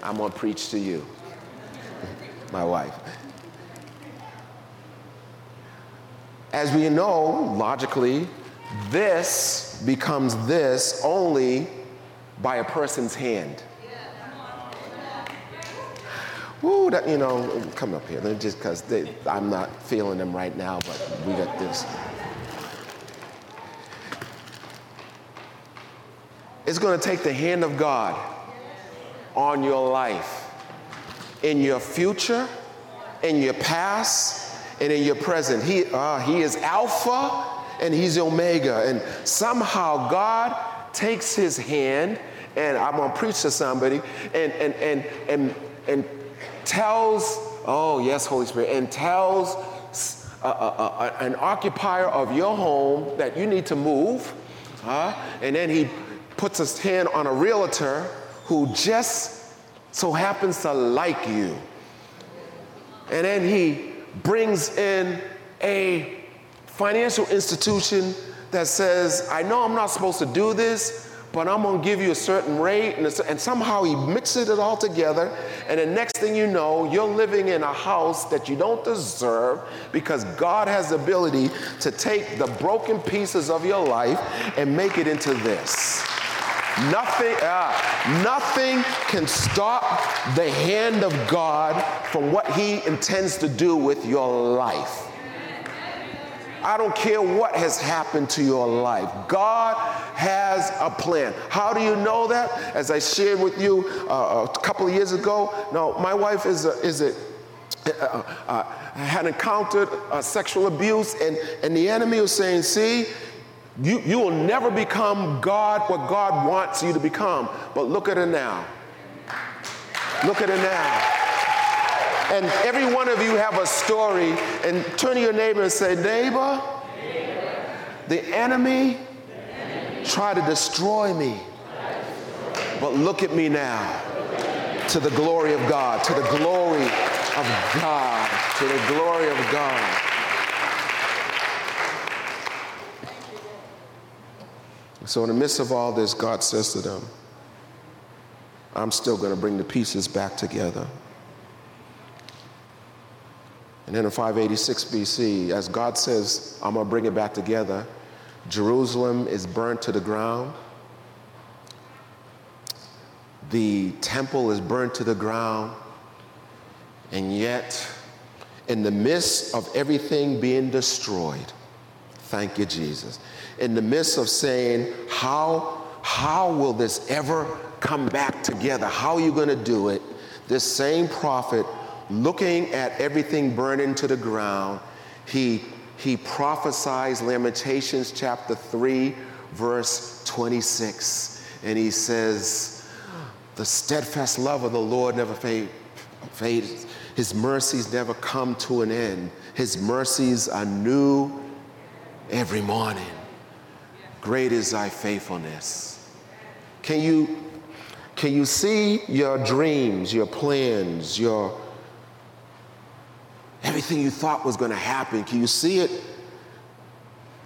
I'm 0.00 0.18
going 0.18 0.30
to 0.30 0.38
preach 0.38 0.70
to 0.70 0.78
you, 0.78 1.04
my 2.52 2.62
wife. 2.62 2.94
As 6.52 6.72
we 6.72 6.88
know, 6.88 7.52
logically, 7.58 8.28
this 8.90 9.82
becomes 9.84 10.36
this 10.46 11.00
only 11.02 11.66
by 12.40 12.58
a 12.58 12.64
person's 12.64 13.16
hand. 13.16 13.60
Ooh, 16.64 16.88
that, 16.90 17.06
you 17.06 17.18
know, 17.18 17.62
come 17.74 17.92
up 17.92 18.08
here. 18.08 18.20
Just 18.36 18.56
because 18.56 18.82
I'm 19.26 19.50
not 19.50 19.70
feeling 19.82 20.16
them 20.18 20.34
right 20.34 20.56
now, 20.56 20.80
but 20.80 21.20
we 21.26 21.34
got 21.34 21.58
this. 21.58 21.84
It's 26.66 26.78
going 26.78 26.98
to 26.98 27.04
take 27.04 27.22
the 27.22 27.32
hand 27.32 27.62
of 27.64 27.76
God 27.76 28.18
on 29.36 29.62
your 29.62 29.90
life, 29.90 30.50
in 31.42 31.60
your 31.60 31.80
future, 31.80 32.48
in 33.22 33.42
your 33.42 33.52
past, 33.54 34.56
and 34.80 34.90
in 34.90 35.02
your 35.02 35.16
present. 35.16 35.62
He, 35.62 35.84
uh, 35.84 36.20
he 36.20 36.40
is 36.40 36.56
Alpha 36.56 37.44
and 37.80 37.92
He's 37.92 38.16
Omega. 38.16 38.84
And 38.86 39.02
somehow 39.28 40.08
God 40.08 40.56
takes 40.94 41.34
His 41.34 41.58
hand, 41.58 42.18
and 42.56 42.78
I'm 42.78 42.96
gonna 42.96 43.14
preach 43.14 43.42
to 43.42 43.50
somebody, 43.50 44.00
and 44.32 44.52
and 44.52 44.74
and 44.74 45.04
and 45.28 45.54
and 45.86 46.23
tells, 46.64 47.38
oh 47.64 48.00
yes, 48.04 48.26
Holy 48.26 48.46
Spirit, 48.46 48.70
and 48.70 48.90
tells 48.90 49.56
uh, 50.42 50.48
uh, 50.48 50.50
uh, 50.50 51.16
an 51.20 51.36
occupier 51.38 52.06
of 52.06 52.36
your 52.36 52.56
home 52.56 53.16
that 53.18 53.36
you 53.36 53.46
need 53.46 53.66
to 53.66 53.76
move, 53.76 54.34
uh, 54.84 55.14
and 55.40 55.56
then 55.56 55.70
He 55.70 55.88
puts 56.36 56.58
His 56.58 56.78
hand 56.78 57.08
on 57.08 57.26
a 57.26 57.32
realtor 57.32 58.02
who 58.44 58.72
just 58.74 59.54
so 59.92 60.12
happens 60.12 60.62
to 60.62 60.72
like 60.72 61.28
you, 61.28 61.56
and 63.10 63.24
then 63.24 63.48
He 63.48 63.92
brings 64.22 64.76
in 64.76 65.20
a 65.62 66.24
financial 66.66 67.26
institution 67.26 68.14
that 68.50 68.66
says, 68.66 69.28
I 69.30 69.42
know 69.42 69.62
I'm 69.62 69.74
not 69.74 69.86
supposed 69.86 70.18
to 70.20 70.26
do 70.26 70.54
this, 70.54 71.03
but 71.34 71.48
I'm 71.48 71.64
gonna 71.64 71.82
give 71.82 72.00
you 72.00 72.12
a 72.12 72.14
certain 72.14 72.60
rate, 72.60 72.94
and, 72.94 73.06
and, 73.28 73.40
somehow 73.40 73.82
he 73.82 73.96
mixes 73.96 74.48
it 74.48 74.60
all 74.60 74.76
together, 74.76 75.36
and 75.68 75.80
the 75.80 75.86
next 75.86 76.18
thing 76.18 76.36
you 76.36 76.46
know, 76.46 76.90
you're 76.90 77.04
living 77.04 77.48
in 77.48 77.64
a 77.64 77.72
house 77.72 78.24
that 78.26 78.48
you 78.48 78.54
don't 78.54 78.82
deserve 78.84 79.60
because 79.90 80.24
God 80.36 80.68
has 80.68 80.90
the 80.90 80.94
ability 80.94 81.50
to 81.80 81.90
take 81.90 82.38
the 82.38 82.46
broken 82.60 83.00
pieces 83.00 83.50
of 83.50 83.66
your 83.66 83.84
life 83.84 84.20
and 84.56 84.74
make 84.74 84.96
it 84.96 85.08
into 85.08 85.34
this. 85.34 86.06
Nothing, 86.90 87.36
uh, 87.42 88.22
nothing 88.22 88.82
can 89.08 89.26
stop 89.26 89.82
the 90.36 90.50
hand 90.50 91.02
of 91.02 91.12
God 91.28 91.80
from 92.06 92.30
what 92.30 92.46
He 92.52 92.84
intends 92.86 93.38
to 93.38 93.48
do 93.48 93.76
with 93.76 94.06
your 94.06 94.54
life. 94.56 95.03
I 96.64 96.78
don't 96.78 96.94
care 96.96 97.20
what 97.20 97.54
has 97.54 97.80
happened 97.80 98.30
to 98.30 98.42
your 98.42 98.66
life. 98.66 99.10
God 99.28 99.76
has 100.14 100.72
a 100.80 100.88
plan. 100.90 101.34
How 101.50 101.72
do 101.74 101.80
you 101.80 101.94
know 101.96 102.26
that? 102.28 102.50
As 102.74 102.90
I 102.90 102.98
shared 102.98 103.38
with 103.38 103.60
you 103.60 103.86
uh, 104.08 104.48
a 104.48 104.60
couple 104.60 104.86
of 104.86 104.94
years 104.94 105.12
ago, 105.12 105.52
now 105.72 105.96
my 105.98 106.14
wife 106.14 106.46
is 106.46 106.64
a, 106.64 106.72
is 106.80 107.02
a 107.02 107.14
uh, 107.86 108.22
uh, 108.48 108.62
had 108.94 109.26
encountered 109.26 109.90
uh, 110.10 110.22
sexual 110.22 110.66
abuse, 110.68 111.14
and, 111.20 111.36
and 111.62 111.76
the 111.76 111.86
enemy 111.86 112.18
was 112.18 112.32
saying, 112.32 112.62
See, 112.62 113.06
you, 113.82 114.00
you 114.00 114.18
will 114.18 114.30
never 114.30 114.70
become 114.70 115.40
God 115.42 115.82
what 115.90 116.08
God 116.08 116.48
wants 116.48 116.82
you 116.82 116.94
to 116.94 117.00
become. 117.00 117.48
But 117.74 117.88
look 117.88 118.08
at 118.08 118.16
her 118.16 118.26
now. 118.26 118.64
Look 120.24 120.40
at 120.40 120.48
her 120.48 120.56
now. 120.56 121.33
And 122.32 122.46
every 122.64 122.92
one 122.92 123.08
of 123.08 123.22
you 123.22 123.36
have 123.36 123.58
a 123.58 123.66
story. 123.66 124.30
And 124.64 124.84
turn 124.98 125.14
to 125.14 125.20
your 125.20 125.32
neighbor 125.32 125.62
and 125.62 125.72
say, 125.72 125.94
Neighbor, 125.94 126.60
the 128.08 128.22
enemy 128.34 128.98
tried 130.04 130.34
to 130.34 130.42
destroy 130.42 131.14
me. 131.14 131.40
But 132.80 132.94
look 132.94 133.22
at 133.22 133.34
me 133.34 133.48
now. 133.48 134.00
To 134.88 135.00
the 135.00 135.10
glory 135.10 135.54
of 135.54 135.60
God, 135.68 136.04
to 136.04 136.12
the 136.12 136.28
glory 136.36 136.82
of 136.82 137.72
God, 137.80 138.30
to 138.58 138.64
the 138.64 138.84
glory 138.88 139.28
of 139.28 139.36
God. 139.50 140.00
So, 145.06 145.22
in 145.22 145.28
the 145.28 145.34
midst 145.34 145.58
of 145.60 145.72
all 145.72 145.92
this, 145.92 146.14
God 146.14 146.42
says 146.42 146.72
to 146.72 146.80
them, 146.80 147.02
I'm 148.74 148.90
still 148.90 149.16
going 149.16 149.34
to 149.34 149.40
bring 149.40 149.58
the 149.58 149.64
pieces 149.64 150.08
back 150.08 150.36
together. 150.36 150.86
And 153.86 153.94
then 153.94 154.04
in 154.04 154.10
586 154.10 154.84
BC, 154.84 155.50
as 155.50 155.68
God 155.68 155.98
says, 155.98 156.58
I'm 156.62 156.74
going 156.74 156.86
to 156.86 156.90
bring 156.90 157.04
it 157.04 157.14
back 157.14 157.34
together, 157.34 157.86
Jerusalem 158.48 159.26
is 159.28 159.46
burnt 159.46 159.82
to 159.82 159.92
the 159.92 160.00
ground. 160.00 160.52
The 163.50 163.92
temple 164.00 164.50
is 164.50 164.60
burnt 164.60 164.94
to 164.96 165.04
the 165.04 165.14
ground. 165.14 165.76
And 167.12 167.36
yet, 167.36 167.86
in 168.68 168.82
the 168.82 168.90
midst 168.90 169.54
of 169.54 169.68
everything 169.74 170.40
being 170.40 170.70
destroyed, 170.70 171.52
thank 172.14 172.58
you, 172.58 172.66
Jesus 172.66 173.18
in 173.58 173.74
the 173.74 173.82
midst 173.82 174.18
of 174.18 174.28
saying, 174.28 174.92
How, 175.08 175.82
how 176.02 176.52
will 176.52 176.72
this 176.72 177.08
ever 177.10 177.44
come 177.80 178.06
back 178.06 178.42
together? 178.42 178.86
How 178.86 179.14
are 179.14 179.20
you 179.20 179.32
going 179.32 179.48
to 179.48 179.56
do 179.56 179.88
it? 179.88 180.02
This 180.48 180.64
same 180.64 181.08
prophet, 181.08 181.66
looking 182.10 182.72
at 182.72 183.00
everything 183.00 183.54
burning 183.54 183.94
to 183.96 184.06
the 184.06 184.16
ground, 184.16 184.80
he, 185.26 185.62
he 185.96 186.16
prophesies 186.16 187.22
Lamentations 187.22 188.12
chapter 188.12 188.54
3, 188.54 189.14
verse 189.52 190.22
26. 190.24 191.46
And 191.64 191.78
he 191.78 191.90
says, 191.90 192.88
The 193.56 193.64
steadfast 193.64 194.38
love 194.38 194.64
of 194.64 194.72
the 194.72 194.80
Lord 194.80 195.16
never 195.16 195.34
fades. 195.34 196.86
His 197.14 197.32
mercies 197.32 197.92
never 197.92 198.14
come 198.14 198.54
to 198.56 198.82
an 198.82 198.90
end. 198.90 199.30
His 199.54 199.78
mercies 199.78 200.48
are 200.48 200.64
new 200.64 201.32
every 202.30 202.60
morning. 202.60 203.04
Great 204.20 204.52
is 204.52 204.70
thy 204.70 204.88
faithfulness. 204.88 206.10
Can 206.82 207.00
you, 207.00 207.44
can 208.16 208.32
you 208.32 208.44
see 208.44 209.04
your 209.06 209.38
dreams, 209.44 210.12
your 210.12 210.26
plans, 210.26 211.18
your 211.18 211.58
everything 213.64 214.00
you 214.00 214.10
thought 214.10 214.44
was 214.44 214.56
going 214.56 214.70
to 214.70 214.76
happen? 214.76 215.24
Can 215.24 215.40
you 215.40 215.46
see 215.46 215.78
it 215.78 215.90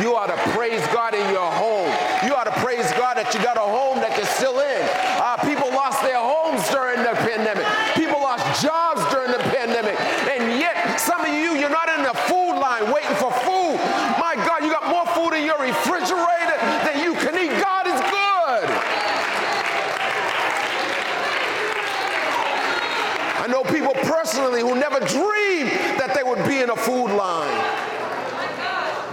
You 0.01 0.15
ought 0.15 0.27
to 0.27 0.37
praise 0.53 0.85
God 0.93 1.13
in 1.13 1.25
your 1.33 1.49
home. 1.51 1.89
You 2.25 2.33
ought 2.35 2.45
to 2.45 2.57
praise 2.61 2.85
God 2.93 3.17
that 3.17 3.33
you 3.33 3.41
got 3.41 3.57
a 3.57 3.65
home 3.65 3.97
that 4.01 4.15
you're 4.17 4.29
still 4.37 4.59
in. 4.61 4.81
Uh, 5.17 5.37
people 5.41 5.69
lost 5.73 6.01
their 6.01 6.21
homes 6.21 6.61
during 6.69 7.01
the 7.01 7.17
pandemic. 7.25 7.65
People 7.97 8.21
lost 8.21 8.45
jobs 8.61 9.01
during 9.09 9.31
the 9.31 9.41
pandemic. 9.49 9.97
And 10.29 10.59
yet, 10.59 11.01
some 11.01 11.21
of 11.21 11.33
you, 11.33 11.57
you're 11.57 11.73
not 11.73 11.89
in 11.97 12.05
the 12.05 12.13
food 12.29 12.61
line 12.61 12.89
waiting 12.93 13.17
for 13.17 13.33
food. 13.41 13.77
My 14.21 14.37
God, 14.45 14.61
you 14.61 14.69
got 14.69 14.85
more 14.89 15.05
food 15.17 15.33
in 15.33 15.45
your 15.45 15.57
refrigerator 15.57 16.57
than 16.85 17.01
you 17.01 17.13
can 17.17 17.33
eat. 17.33 17.53
God 17.57 17.85
is 17.89 17.97
good. 17.97 18.67
I 23.41 23.47
know 23.49 23.63
people 23.63 23.93
personally 23.93 24.61
who 24.61 24.75
never 24.75 24.99
dreamed 24.99 25.71
that 25.97 26.11
they 26.13 26.21
would 26.21 26.45
be 26.45 26.59
in 26.59 26.69
a 26.69 26.75
food 26.75 27.15
line. 27.15 27.87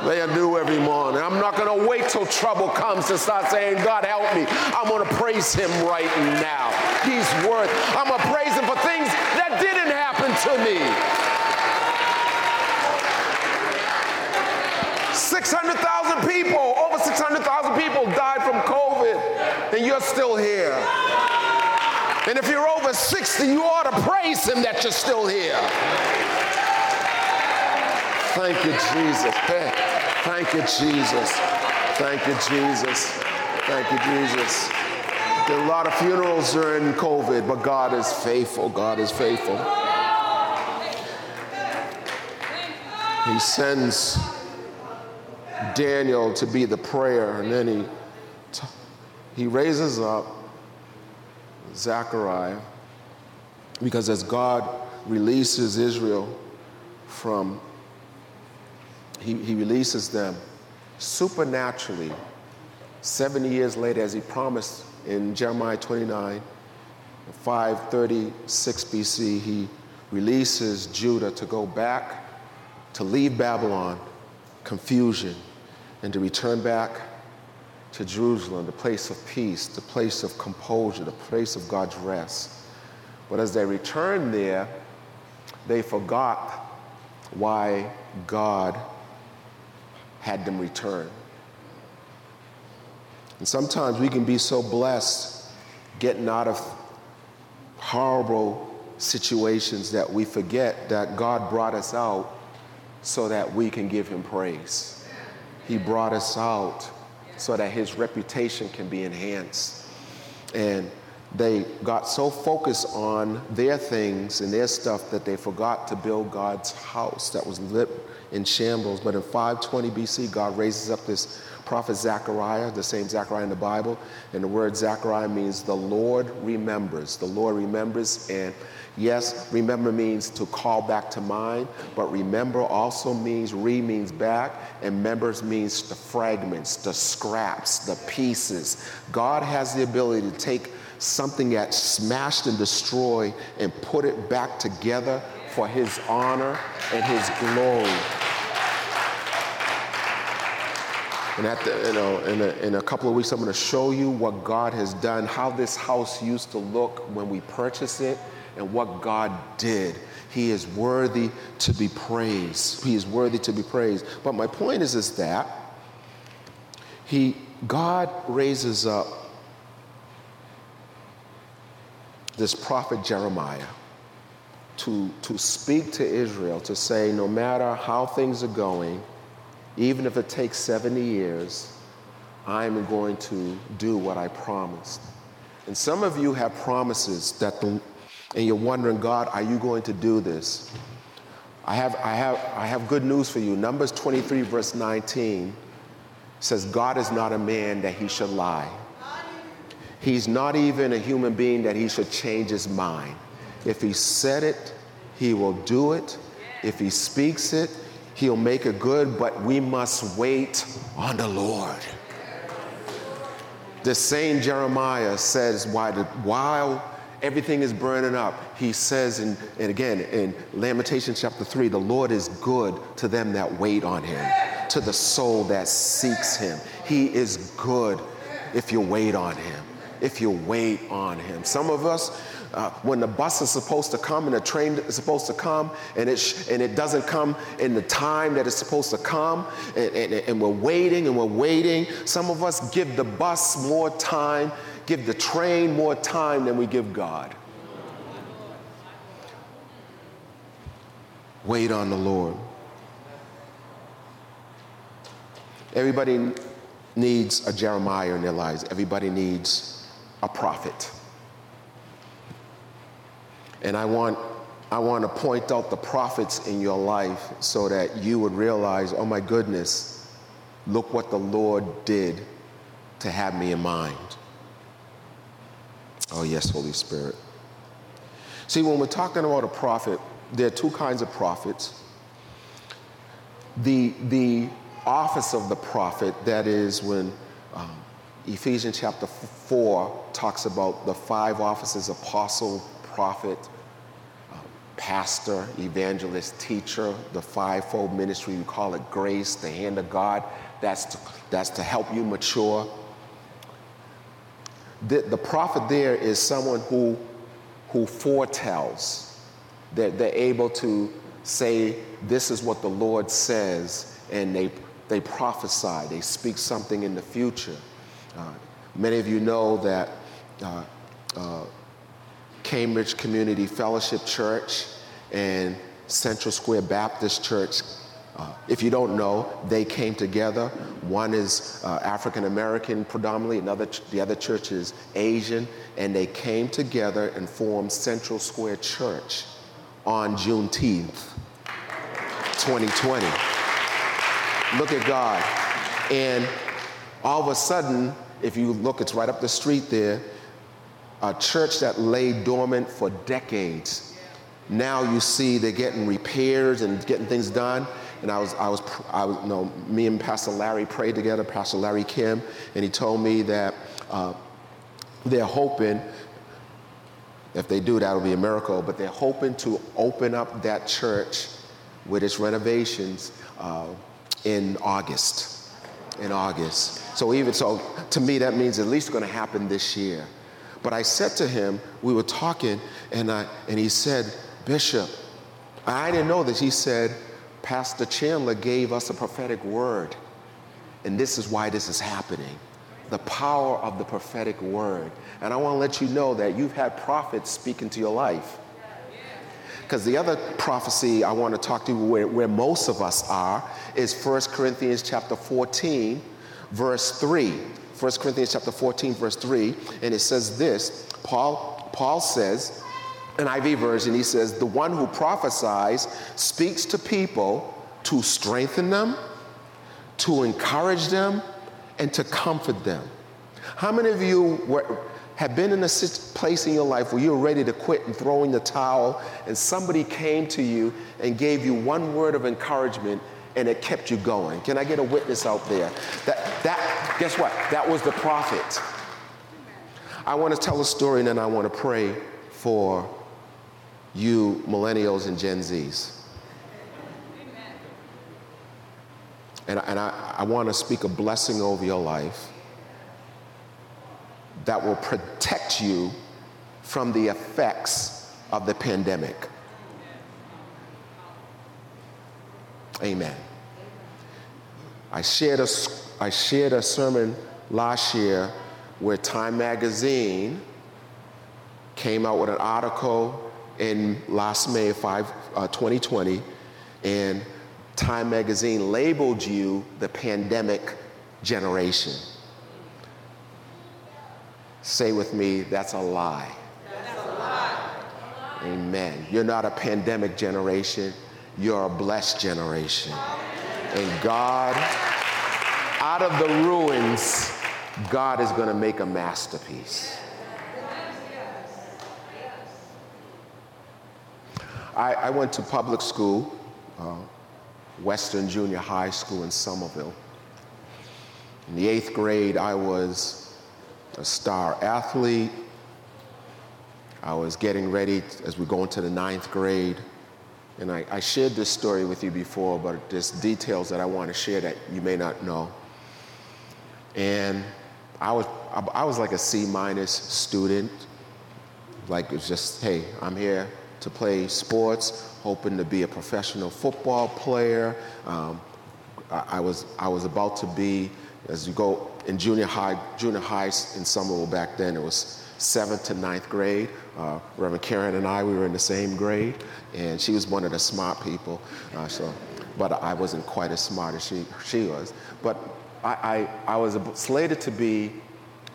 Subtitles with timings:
[0.04, 1.22] They are new every morning.
[1.22, 4.44] I'm not going to wait till trouble comes to start saying, God, help me.
[4.76, 6.12] I'm going to praise him right
[6.44, 6.68] now.
[7.00, 7.72] He's worth.
[7.96, 9.09] I'm going to praise him for things
[9.40, 10.76] that didn't happen to me.
[15.16, 20.76] 600,000 people, over 600,000 people died from COVID, and you're still here.
[22.28, 25.57] And if you're over 60, you ought to praise him that you're still here.
[28.37, 29.35] Thank you, Jesus.
[30.28, 31.63] Thank you, Jesus.
[31.96, 33.07] Thank you, Jesus.
[33.66, 34.68] Thank you, Jesus.
[35.48, 38.68] A lot of funerals during COVID, but God is faithful.
[38.68, 39.57] God is faithful.
[43.33, 44.18] He sends
[45.76, 47.85] Daniel to be the prayer, and then he,
[49.37, 50.26] he raises up
[51.76, 52.59] Zechariah
[53.80, 54.68] because as God
[55.07, 56.37] releases Israel
[57.07, 57.61] from,
[59.20, 60.35] he, he releases them
[61.04, 62.12] supernaturally
[63.02, 66.40] 70 years later, as he promised in Jeremiah 29,
[67.42, 69.68] 536 BC, he
[70.10, 72.24] releases Judah to go back,
[72.94, 74.00] to leave Babylon,
[74.64, 75.34] confusion,
[76.02, 77.00] and to return back
[77.92, 82.50] to Jerusalem, the place of peace, the place of composure, the place of God's rest.
[83.28, 84.66] But as they returned there,
[85.68, 86.50] they forgot
[87.32, 87.90] why
[88.26, 88.78] God
[90.24, 91.10] had them return.
[93.38, 95.50] And sometimes we can be so blessed
[95.98, 96.58] getting out of
[97.76, 102.38] horrible situations that we forget that God brought us out
[103.02, 105.06] so that we can give Him praise.
[105.68, 106.88] He brought us out
[107.37, 109.84] so that His reputation can be enhanced.
[110.54, 110.90] And
[111.37, 116.31] they got so focused on their things and their stuff that they forgot to build
[116.31, 117.88] God's house that was lit
[118.31, 119.01] in shambles.
[119.01, 123.57] But in 520 BC, God raises up this prophet Zechariah, the same Zechariah in the
[123.57, 123.99] Bible.
[124.33, 127.16] And the word Zechariah means the Lord remembers.
[127.16, 128.31] The Lord remembers.
[128.31, 128.55] And
[128.97, 131.66] yes, remember means to call back to mind,
[131.97, 137.97] but remember also means, re means back, and members means the fragments, the scraps, the
[138.09, 138.88] pieces.
[139.11, 140.70] God has the ability to take
[141.04, 145.22] something that's smashed and destroyed and put it back together
[145.54, 146.58] for his honor
[146.92, 147.98] and his glory.
[151.36, 153.58] And at the, you know, in a, in a couple of weeks, I'm going to
[153.58, 158.00] show you what God has done, how this house used to look when we purchased
[158.00, 158.18] it,
[158.56, 159.98] and what God did.
[160.30, 162.84] He is worthy to be praised.
[162.84, 164.06] He is worthy to be praised.
[164.22, 165.48] But my point is, is that
[167.04, 167.36] he,
[167.66, 169.06] God raises up
[172.37, 173.66] this prophet Jeremiah
[174.79, 179.03] to, to speak to Israel, to say, no matter how things are going,
[179.77, 181.77] even if it takes 70 years,
[182.47, 185.01] I'm going to do what I promised.
[185.66, 187.81] And some of you have promises that the,
[188.35, 190.73] and you're wondering, God, are you going to do this?
[191.64, 193.57] I have, I have, I have good news for you.
[193.57, 195.55] Numbers 23, verse 19
[196.40, 198.68] says, God is not a man that he should lie.
[200.04, 203.16] He's not even a human being that he should change his mind.
[203.64, 204.74] If he said it,
[205.18, 206.18] he will do it.
[206.62, 207.70] If he speaks it,
[208.14, 210.66] he'll make it good, but we must wait
[210.98, 211.78] on the Lord.
[213.82, 216.84] The same Jeremiah says, while
[217.22, 222.10] everything is burning up, he says, in, and again in Lamentation chapter 3, the Lord
[222.10, 224.30] is good to them that wait on him,
[224.68, 226.58] to the soul that seeks him.
[226.84, 228.02] He is good
[228.52, 229.64] if you wait on him
[230.04, 231.42] if you wait on Him.
[231.44, 232.10] Some of us,
[232.52, 235.70] uh, when the bus is supposed to come and the train is supposed to come
[235.96, 239.46] and it, sh- and it doesn't come in the time that it's supposed to come
[239.74, 243.88] and, and, and we're waiting and we're waiting, some of us give the bus more
[243.96, 244.52] time,
[244.84, 247.34] give the train more time than we give God.
[251.46, 252.36] Wait on the Lord.
[255.74, 256.30] Everybody
[256.94, 258.64] needs a Jeremiah in their lives.
[258.70, 259.73] Everybody needs
[260.24, 260.90] a prophet.
[263.62, 264.18] And I want,
[264.72, 268.92] I want to point out the prophets in your life so that you would realize,
[268.92, 270.10] oh my goodness,
[270.66, 272.22] look what the Lord did
[273.00, 274.16] to have me in mind.
[276.12, 277.16] Oh, yes, Holy Spirit.
[278.46, 280.00] See, when we're talking about a prophet,
[280.32, 281.82] there are two kinds of prophets.
[283.58, 284.48] The, the
[284.87, 287.12] office of the prophet, that is, when
[287.54, 287.84] um,
[288.26, 293.38] Ephesians chapter 4 talks about the five offices apostle, prophet,
[294.32, 294.37] uh,
[294.78, 298.37] pastor, evangelist, teacher, the fivefold ministry.
[298.37, 300.22] We call it grace, the hand of God.
[300.62, 302.66] That's to, that's to help you mature.
[304.88, 306.96] The, the prophet there is someone who,
[307.70, 309.20] who foretells.
[309.74, 310.90] They're, they're able to
[311.24, 314.50] say, This is what the Lord says, and they,
[314.88, 317.56] they prophesy, they speak something in the future.
[318.77, 319.88] Many of you know that
[320.42, 320.64] uh,
[321.16, 321.44] uh,
[322.42, 324.66] Cambridge Community Fellowship Church
[325.12, 327.62] and Central Square Baptist Church
[328.16, 330.48] Uh, if you don't know, they came together.
[330.83, 336.07] One is uh, African American predominantly, another ch- the other church is Asian, and they
[336.07, 339.24] came together and formed Central Square Church
[339.85, 341.11] on Juneteenth,
[342.38, 343.05] 2020.
[344.59, 345.20] Look at God.
[345.90, 346.24] And
[347.03, 347.92] all of a sudden,
[348.24, 350.00] if you look, it's right up the street there,
[351.02, 353.94] a church that lay dormant for decades.
[354.48, 357.66] Now you see they're getting repairs and getting things done.
[358.00, 361.24] And I was, I was, I was, you know, me and Pastor Larry prayed together,
[361.24, 362.22] Pastor Larry Kim,
[362.54, 363.54] and he told me that
[363.90, 364.14] uh,
[365.04, 365.80] they're hoping,
[367.34, 371.28] if they do, that'll be a miracle, but they're hoping to open up that church
[371.87, 373.68] with its renovations uh,
[374.24, 375.50] in August.
[376.00, 376.84] In August.
[376.94, 380.07] So even so, to me, that means at least going to happen this year.
[380.62, 382.61] But I said to him, we were talking,
[382.92, 384.12] and I, and he said,
[384.46, 384.88] Bishop,
[385.66, 386.38] I didn't know this.
[386.38, 386.94] He said,
[387.42, 389.94] Pastor Chandler gave us a prophetic word,
[390.85, 392.38] and this is why this is happening.
[392.90, 394.90] The power of the prophetic word.
[395.20, 398.38] And I want to let you know that you've had prophets speak into your life.
[399.62, 403.09] Because the other prophecy I want to talk to you where, where most of us
[403.11, 403.42] are
[403.74, 406.00] is 1 Corinthians chapter 14,
[406.54, 407.30] verse 3.
[407.80, 410.88] 1 Corinthians chapter 14, verse 3, and it says this.
[411.02, 412.62] Paul, Paul says,
[413.16, 418.96] NIV version, he says, the one who prophesies speaks to people to strengthen them,
[419.98, 421.20] to encourage them,
[421.78, 422.88] and to comfort them.
[423.56, 424.78] How many of you were,
[425.16, 425.68] have been in a
[426.14, 429.82] place in your life where you're ready to quit and throwing the towel, and somebody
[429.82, 433.02] came to you and gave you one word of encouragement
[433.37, 434.40] and it kept you going?
[434.42, 435.70] Can I get a witness out there?
[436.07, 437.33] That, that, guess what?
[437.51, 438.62] That was the prophet.
[440.07, 441.94] I want to tell a story and then I want to pray
[442.31, 442.88] for
[443.94, 446.01] you millennials and Gen Zs.
[449.47, 452.31] And, and I, I want to speak a blessing over your life
[454.44, 455.90] that will protect you
[456.62, 459.29] from the effects of the pandemic.
[462.85, 463.16] Amen.
[464.92, 465.49] I shared a,
[466.01, 467.16] I shared a sermon
[467.51, 468.31] last year
[468.79, 470.40] where Time Magazine
[471.77, 476.23] came out with an article in last May 5, uh, 2020,
[476.83, 477.23] and
[477.77, 480.75] Time Magazine labeled you the pandemic
[481.23, 481.94] generation.
[484.62, 486.31] Say with me, that's a lie.
[486.70, 487.85] That's a lie.
[488.42, 489.07] Amen.
[489.11, 490.92] You're not a pandemic generation,
[491.38, 492.92] you're a blessed generation.
[493.75, 494.57] And God,
[495.81, 497.33] out of the ruins,
[497.90, 499.99] God is going to make a masterpiece.
[504.77, 506.37] I, I went to public school,
[506.79, 506.97] uh,
[507.83, 509.94] Western Junior High School in Somerville.
[511.49, 513.37] In the eighth grade, I was
[513.99, 515.31] a star athlete.
[517.03, 519.77] I was getting ready as we go into the ninth grade.
[520.58, 524.08] And I, I, shared this story with you before, but there's details that I want
[524.08, 525.50] to share that you may not know.
[526.94, 527.42] And
[528.00, 528.26] I was,
[528.72, 530.70] I was like a C minus student.
[531.88, 533.48] Like it's just, hey, I'm here
[533.80, 537.74] to play sports, hoping to be a professional football player.
[538.06, 538.40] Um,
[539.10, 540.90] I, I, was, I was about to be,
[541.28, 545.84] as you go in junior high, junior high in Somerville back then, it was seventh
[545.84, 546.68] to ninth grade.
[546.96, 549.35] Uh, Reverend Karen and I, we were in the same grade,
[549.74, 551.40] and she was one of the smart people.
[551.74, 552.12] Uh, so,
[552.57, 554.92] but I wasn't quite as smart as she, she was.
[555.22, 555.37] But
[555.83, 557.92] I, I, I was slated to be,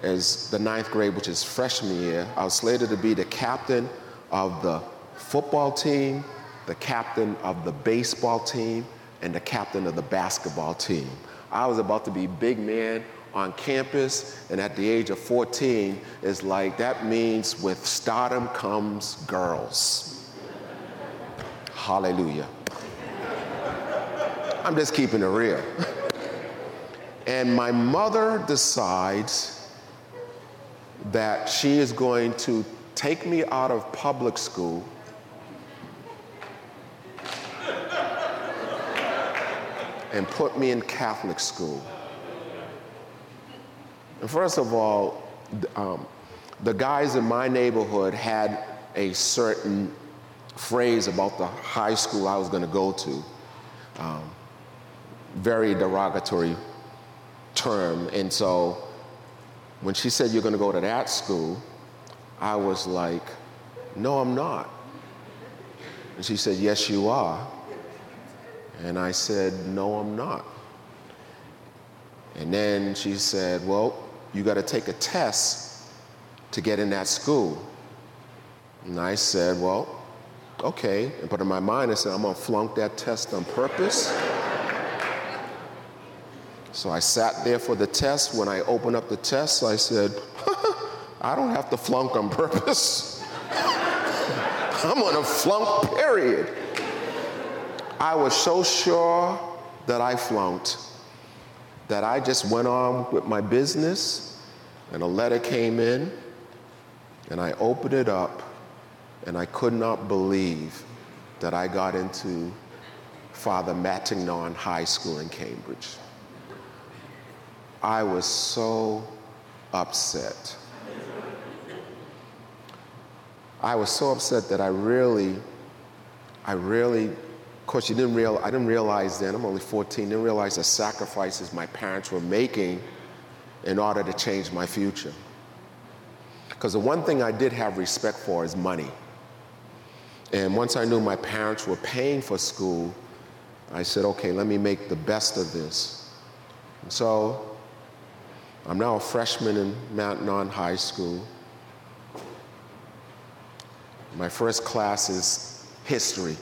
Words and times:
as 0.03 0.49
the 0.49 0.59
ninth 0.59 0.89
grade, 0.89 1.15
which 1.15 1.27
is 1.27 1.43
freshman 1.43 2.01
year, 2.01 2.27
I 2.37 2.45
was 2.45 2.53
slated 2.53 2.89
to 2.89 2.97
be 2.97 3.13
the 3.13 3.25
captain 3.25 3.89
of 4.31 4.61
the 4.63 4.81
football 5.15 5.71
team, 5.71 6.23
the 6.65 6.75
captain 6.75 7.35
of 7.43 7.65
the 7.65 7.73
baseball 7.73 8.39
team, 8.39 8.85
and 9.21 9.35
the 9.35 9.39
captain 9.41 9.85
of 9.85 9.95
the 9.95 10.01
basketball 10.01 10.73
team. 10.73 11.09
I 11.51 11.65
was 11.65 11.77
about 11.77 12.05
to 12.05 12.11
be 12.11 12.27
big 12.27 12.57
man 12.57 13.03
on 13.33 13.53
campus, 13.53 14.45
and 14.49 14.59
at 14.59 14.75
the 14.75 14.87
age 14.87 15.09
of 15.09 15.19
14, 15.19 15.99
it's 16.21 16.43
like 16.43 16.77
that 16.77 17.05
means 17.05 17.61
with 17.61 17.85
stardom 17.85 18.47
comes 18.49 19.15
girls. 19.27 20.31
Hallelujah. 21.73 22.47
I'm 24.63 24.75
just 24.75 24.93
keeping 24.93 25.21
it 25.21 25.25
real. 25.25 25.63
and 27.27 27.55
my 27.55 27.71
mother 27.71 28.43
decides 28.47 29.67
that 31.11 31.47
she 31.47 31.77
is 31.77 31.91
going 31.91 32.33
to 32.33 32.65
take 32.95 33.25
me 33.25 33.45
out 33.45 33.71
of 33.71 33.91
public 33.93 34.37
school 34.37 34.83
and 40.11 40.27
put 40.27 40.57
me 40.59 40.71
in 40.71 40.81
Catholic 40.81 41.39
school. 41.39 41.81
And 44.21 44.29
first 44.29 44.57
of 44.57 44.73
all, 44.73 45.23
um, 45.75 46.05
the 46.63 46.73
guys 46.73 47.15
in 47.15 47.23
my 47.23 47.47
neighborhood 47.47 48.13
had 48.13 48.63
a 48.95 49.13
certain 49.13 49.93
phrase 50.55 51.07
about 51.07 51.37
the 51.37 51.47
high 51.47 51.95
school 51.95 52.27
I 52.27 52.37
was 52.37 52.49
going 52.49 52.63
to 52.63 52.67
go 52.67 52.91
to. 52.91 53.23
Um, 53.97 54.29
very 55.35 55.73
derogatory 55.73 56.55
term. 57.55 58.07
And 58.09 58.31
so 58.31 58.77
when 59.81 59.93
she 59.93 60.09
said, 60.09 60.31
You're 60.31 60.41
going 60.41 60.53
to 60.53 60.59
go 60.59 60.71
to 60.71 60.79
that 60.81 61.09
school, 61.09 61.61
I 62.39 62.55
was 62.55 62.87
like, 62.87 63.23
No, 63.95 64.19
I'm 64.19 64.35
not. 64.35 64.69
And 66.17 66.25
she 66.25 66.35
said, 66.35 66.57
Yes, 66.57 66.89
you 66.89 67.07
are. 67.07 67.47
And 68.83 68.97
I 68.99 69.11
said, 69.11 69.53
No, 69.67 69.95
I'm 69.95 70.15
not. 70.15 70.45
And 72.35 72.53
then 72.53 72.95
she 72.95 73.15
said, 73.15 73.65
Well, 73.65 74.08
you 74.33 74.43
got 74.43 74.55
to 74.55 74.63
take 74.63 74.87
a 74.87 74.93
test 74.93 75.83
to 76.51 76.61
get 76.61 76.79
in 76.79 76.89
that 76.91 77.07
school. 77.07 77.65
And 78.85 78.99
I 78.99 79.15
said, 79.15 79.59
Well, 79.59 80.03
okay. 80.63 81.11
But 81.29 81.41
in 81.41 81.47
my 81.47 81.59
mind, 81.59 81.91
I 81.91 81.95
said, 81.95 82.13
I'm 82.13 82.21
going 82.21 82.35
to 82.35 82.41
flunk 82.41 82.75
that 82.75 82.97
test 82.97 83.33
on 83.33 83.45
purpose. 83.45 84.07
so 86.71 86.89
I 86.89 86.99
sat 86.99 87.43
there 87.43 87.59
for 87.59 87.75
the 87.75 87.87
test. 87.87 88.35
When 88.35 88.47
I 88.47 88.61
opened 88.61 88.95
up 88.95 89.09
the 89.09 89.17
test, 89.17 89.63
I 89.63 89.75
said, 89.75 90.11
I 91.21 91.35
don't 91.35 91.51
have 91.51 91.69
to 91.71 91.77
flunk 91.77 92.15
on 92.15 92.29
purpose. 92.29 93.23
I'm 93.51 94.95
going 94.95 95.15
to 95.15 95.23
flunk, 95.23 95.95
period. 95.97 96.55
I 97.99 98.15
was 98.15 98.33
so 98.33 98.63
sure 98.63 99.37
that 99.87 99.99
I 99.99 100.15
flunked 100.15 100.77
that 101.89 102.03
I 102.03 102.19
just 102.19 102.49
went 102.49 102.67
on 102.67 103.11
with 103.11 103.25
my 103.25 103.41
business, 103.41 104.41
and 104.93 105.03
a 105.03 105.05
letter 105.05 105.39
came 105.39 105.79
in, 105.79 106.11
and 107.29 107.41
I 107.41 107.51
opened 107.53 107.93
it 107.93 108.07
up, 108.07 108.43
and 109.25 109.37
I 109.37 109.45
could 109.47 109.73
not 109.73 110.07
believe 110.07 110.83
that 111.39 111.53
I 111.53 111.67
got 111.67 111.95
into 111.95 112.51
Father 113.33 113.73
Matignon 113.73 114.53
High 114.53 114.83
School 114.83 115.19
in 115.19 115.29
Cambridge. 115.29 115.95
I 117.81 118.03
was 118.03 118.25
so 118.25 119.03
upset. 119.73 120.55
I 123.61 123.75
was 123.75 123.89
so 123.89 124.11
upset 124.11 124.47
that 124.49 124.61
I 124.61 124.67
really, 124.67 125.35
I 126.45 126.51
really, 126.53 127.09
course, 127.69 127.87
you 127.87 127.95
didn't 127.95 128.15
real, 128.15 128.39
I 128.43 128.49
didn't 128.49 128.65
realize 128.65 129.19
then, 129.19 129.35
I'm 129.35 129.45
only 129.45 129.61
14, 129.61 130.09
didn't 130.09 130.23
realize 130.23 130.55
the 130.55 130.63
sacrifices 130.63 131.53
my 131.53 131.67
parents 131.67 132.11
were 132.11 132.19
making 132.19 132.81
in 133.63 133.77
order 133.77 134.01
to 134.01 134.11
change 134.13 134.51
my 134.51 134.65
future. 134.65 135.13
Because 136.49 136.73
the 136.73 136.79
one 136.79 137.03
thing 137.03 137.21
I 137.21 137.31
did 137.31 137.53
have 137.53 137.77
respect 137.77 138.17
for 138.17 138.43
is 138.43 138.55
money. 138.55 138.87
And 140.33 140.55
once 140.55 140.75
I 140.75 140.83
knew 140.83 140.99
my 140.99 141.15
parents 141.15 141.67
were 141.67 141.75
paying 141.77 142.23
for 142.23 142.39
school, 142.39 142.91
I 143.71 143.83
said, 143.83 144.03
okay, 144.03 144.31
let 144.31 144.47
me 144.47 144.57
make 144.57 144.89
the 144.89 144.95
best 144.95 145.37
of 145.37 145.53
this. 145.53 146.11
And 146.81 146.91
so 146.91 147.55
I'm 148.65 148.79
now 148.79 148.95
a 148.95 148.99
freshman 148.99 149.57
in 149.57 149.75
Matignon 149.93 150.49
High 150.49 150.75
School. 150.75 151.23
My 154.17 154.27
first 154.27 154.65
class 154.65 155.09
is 155.09 155.67
history, 155.85 156.35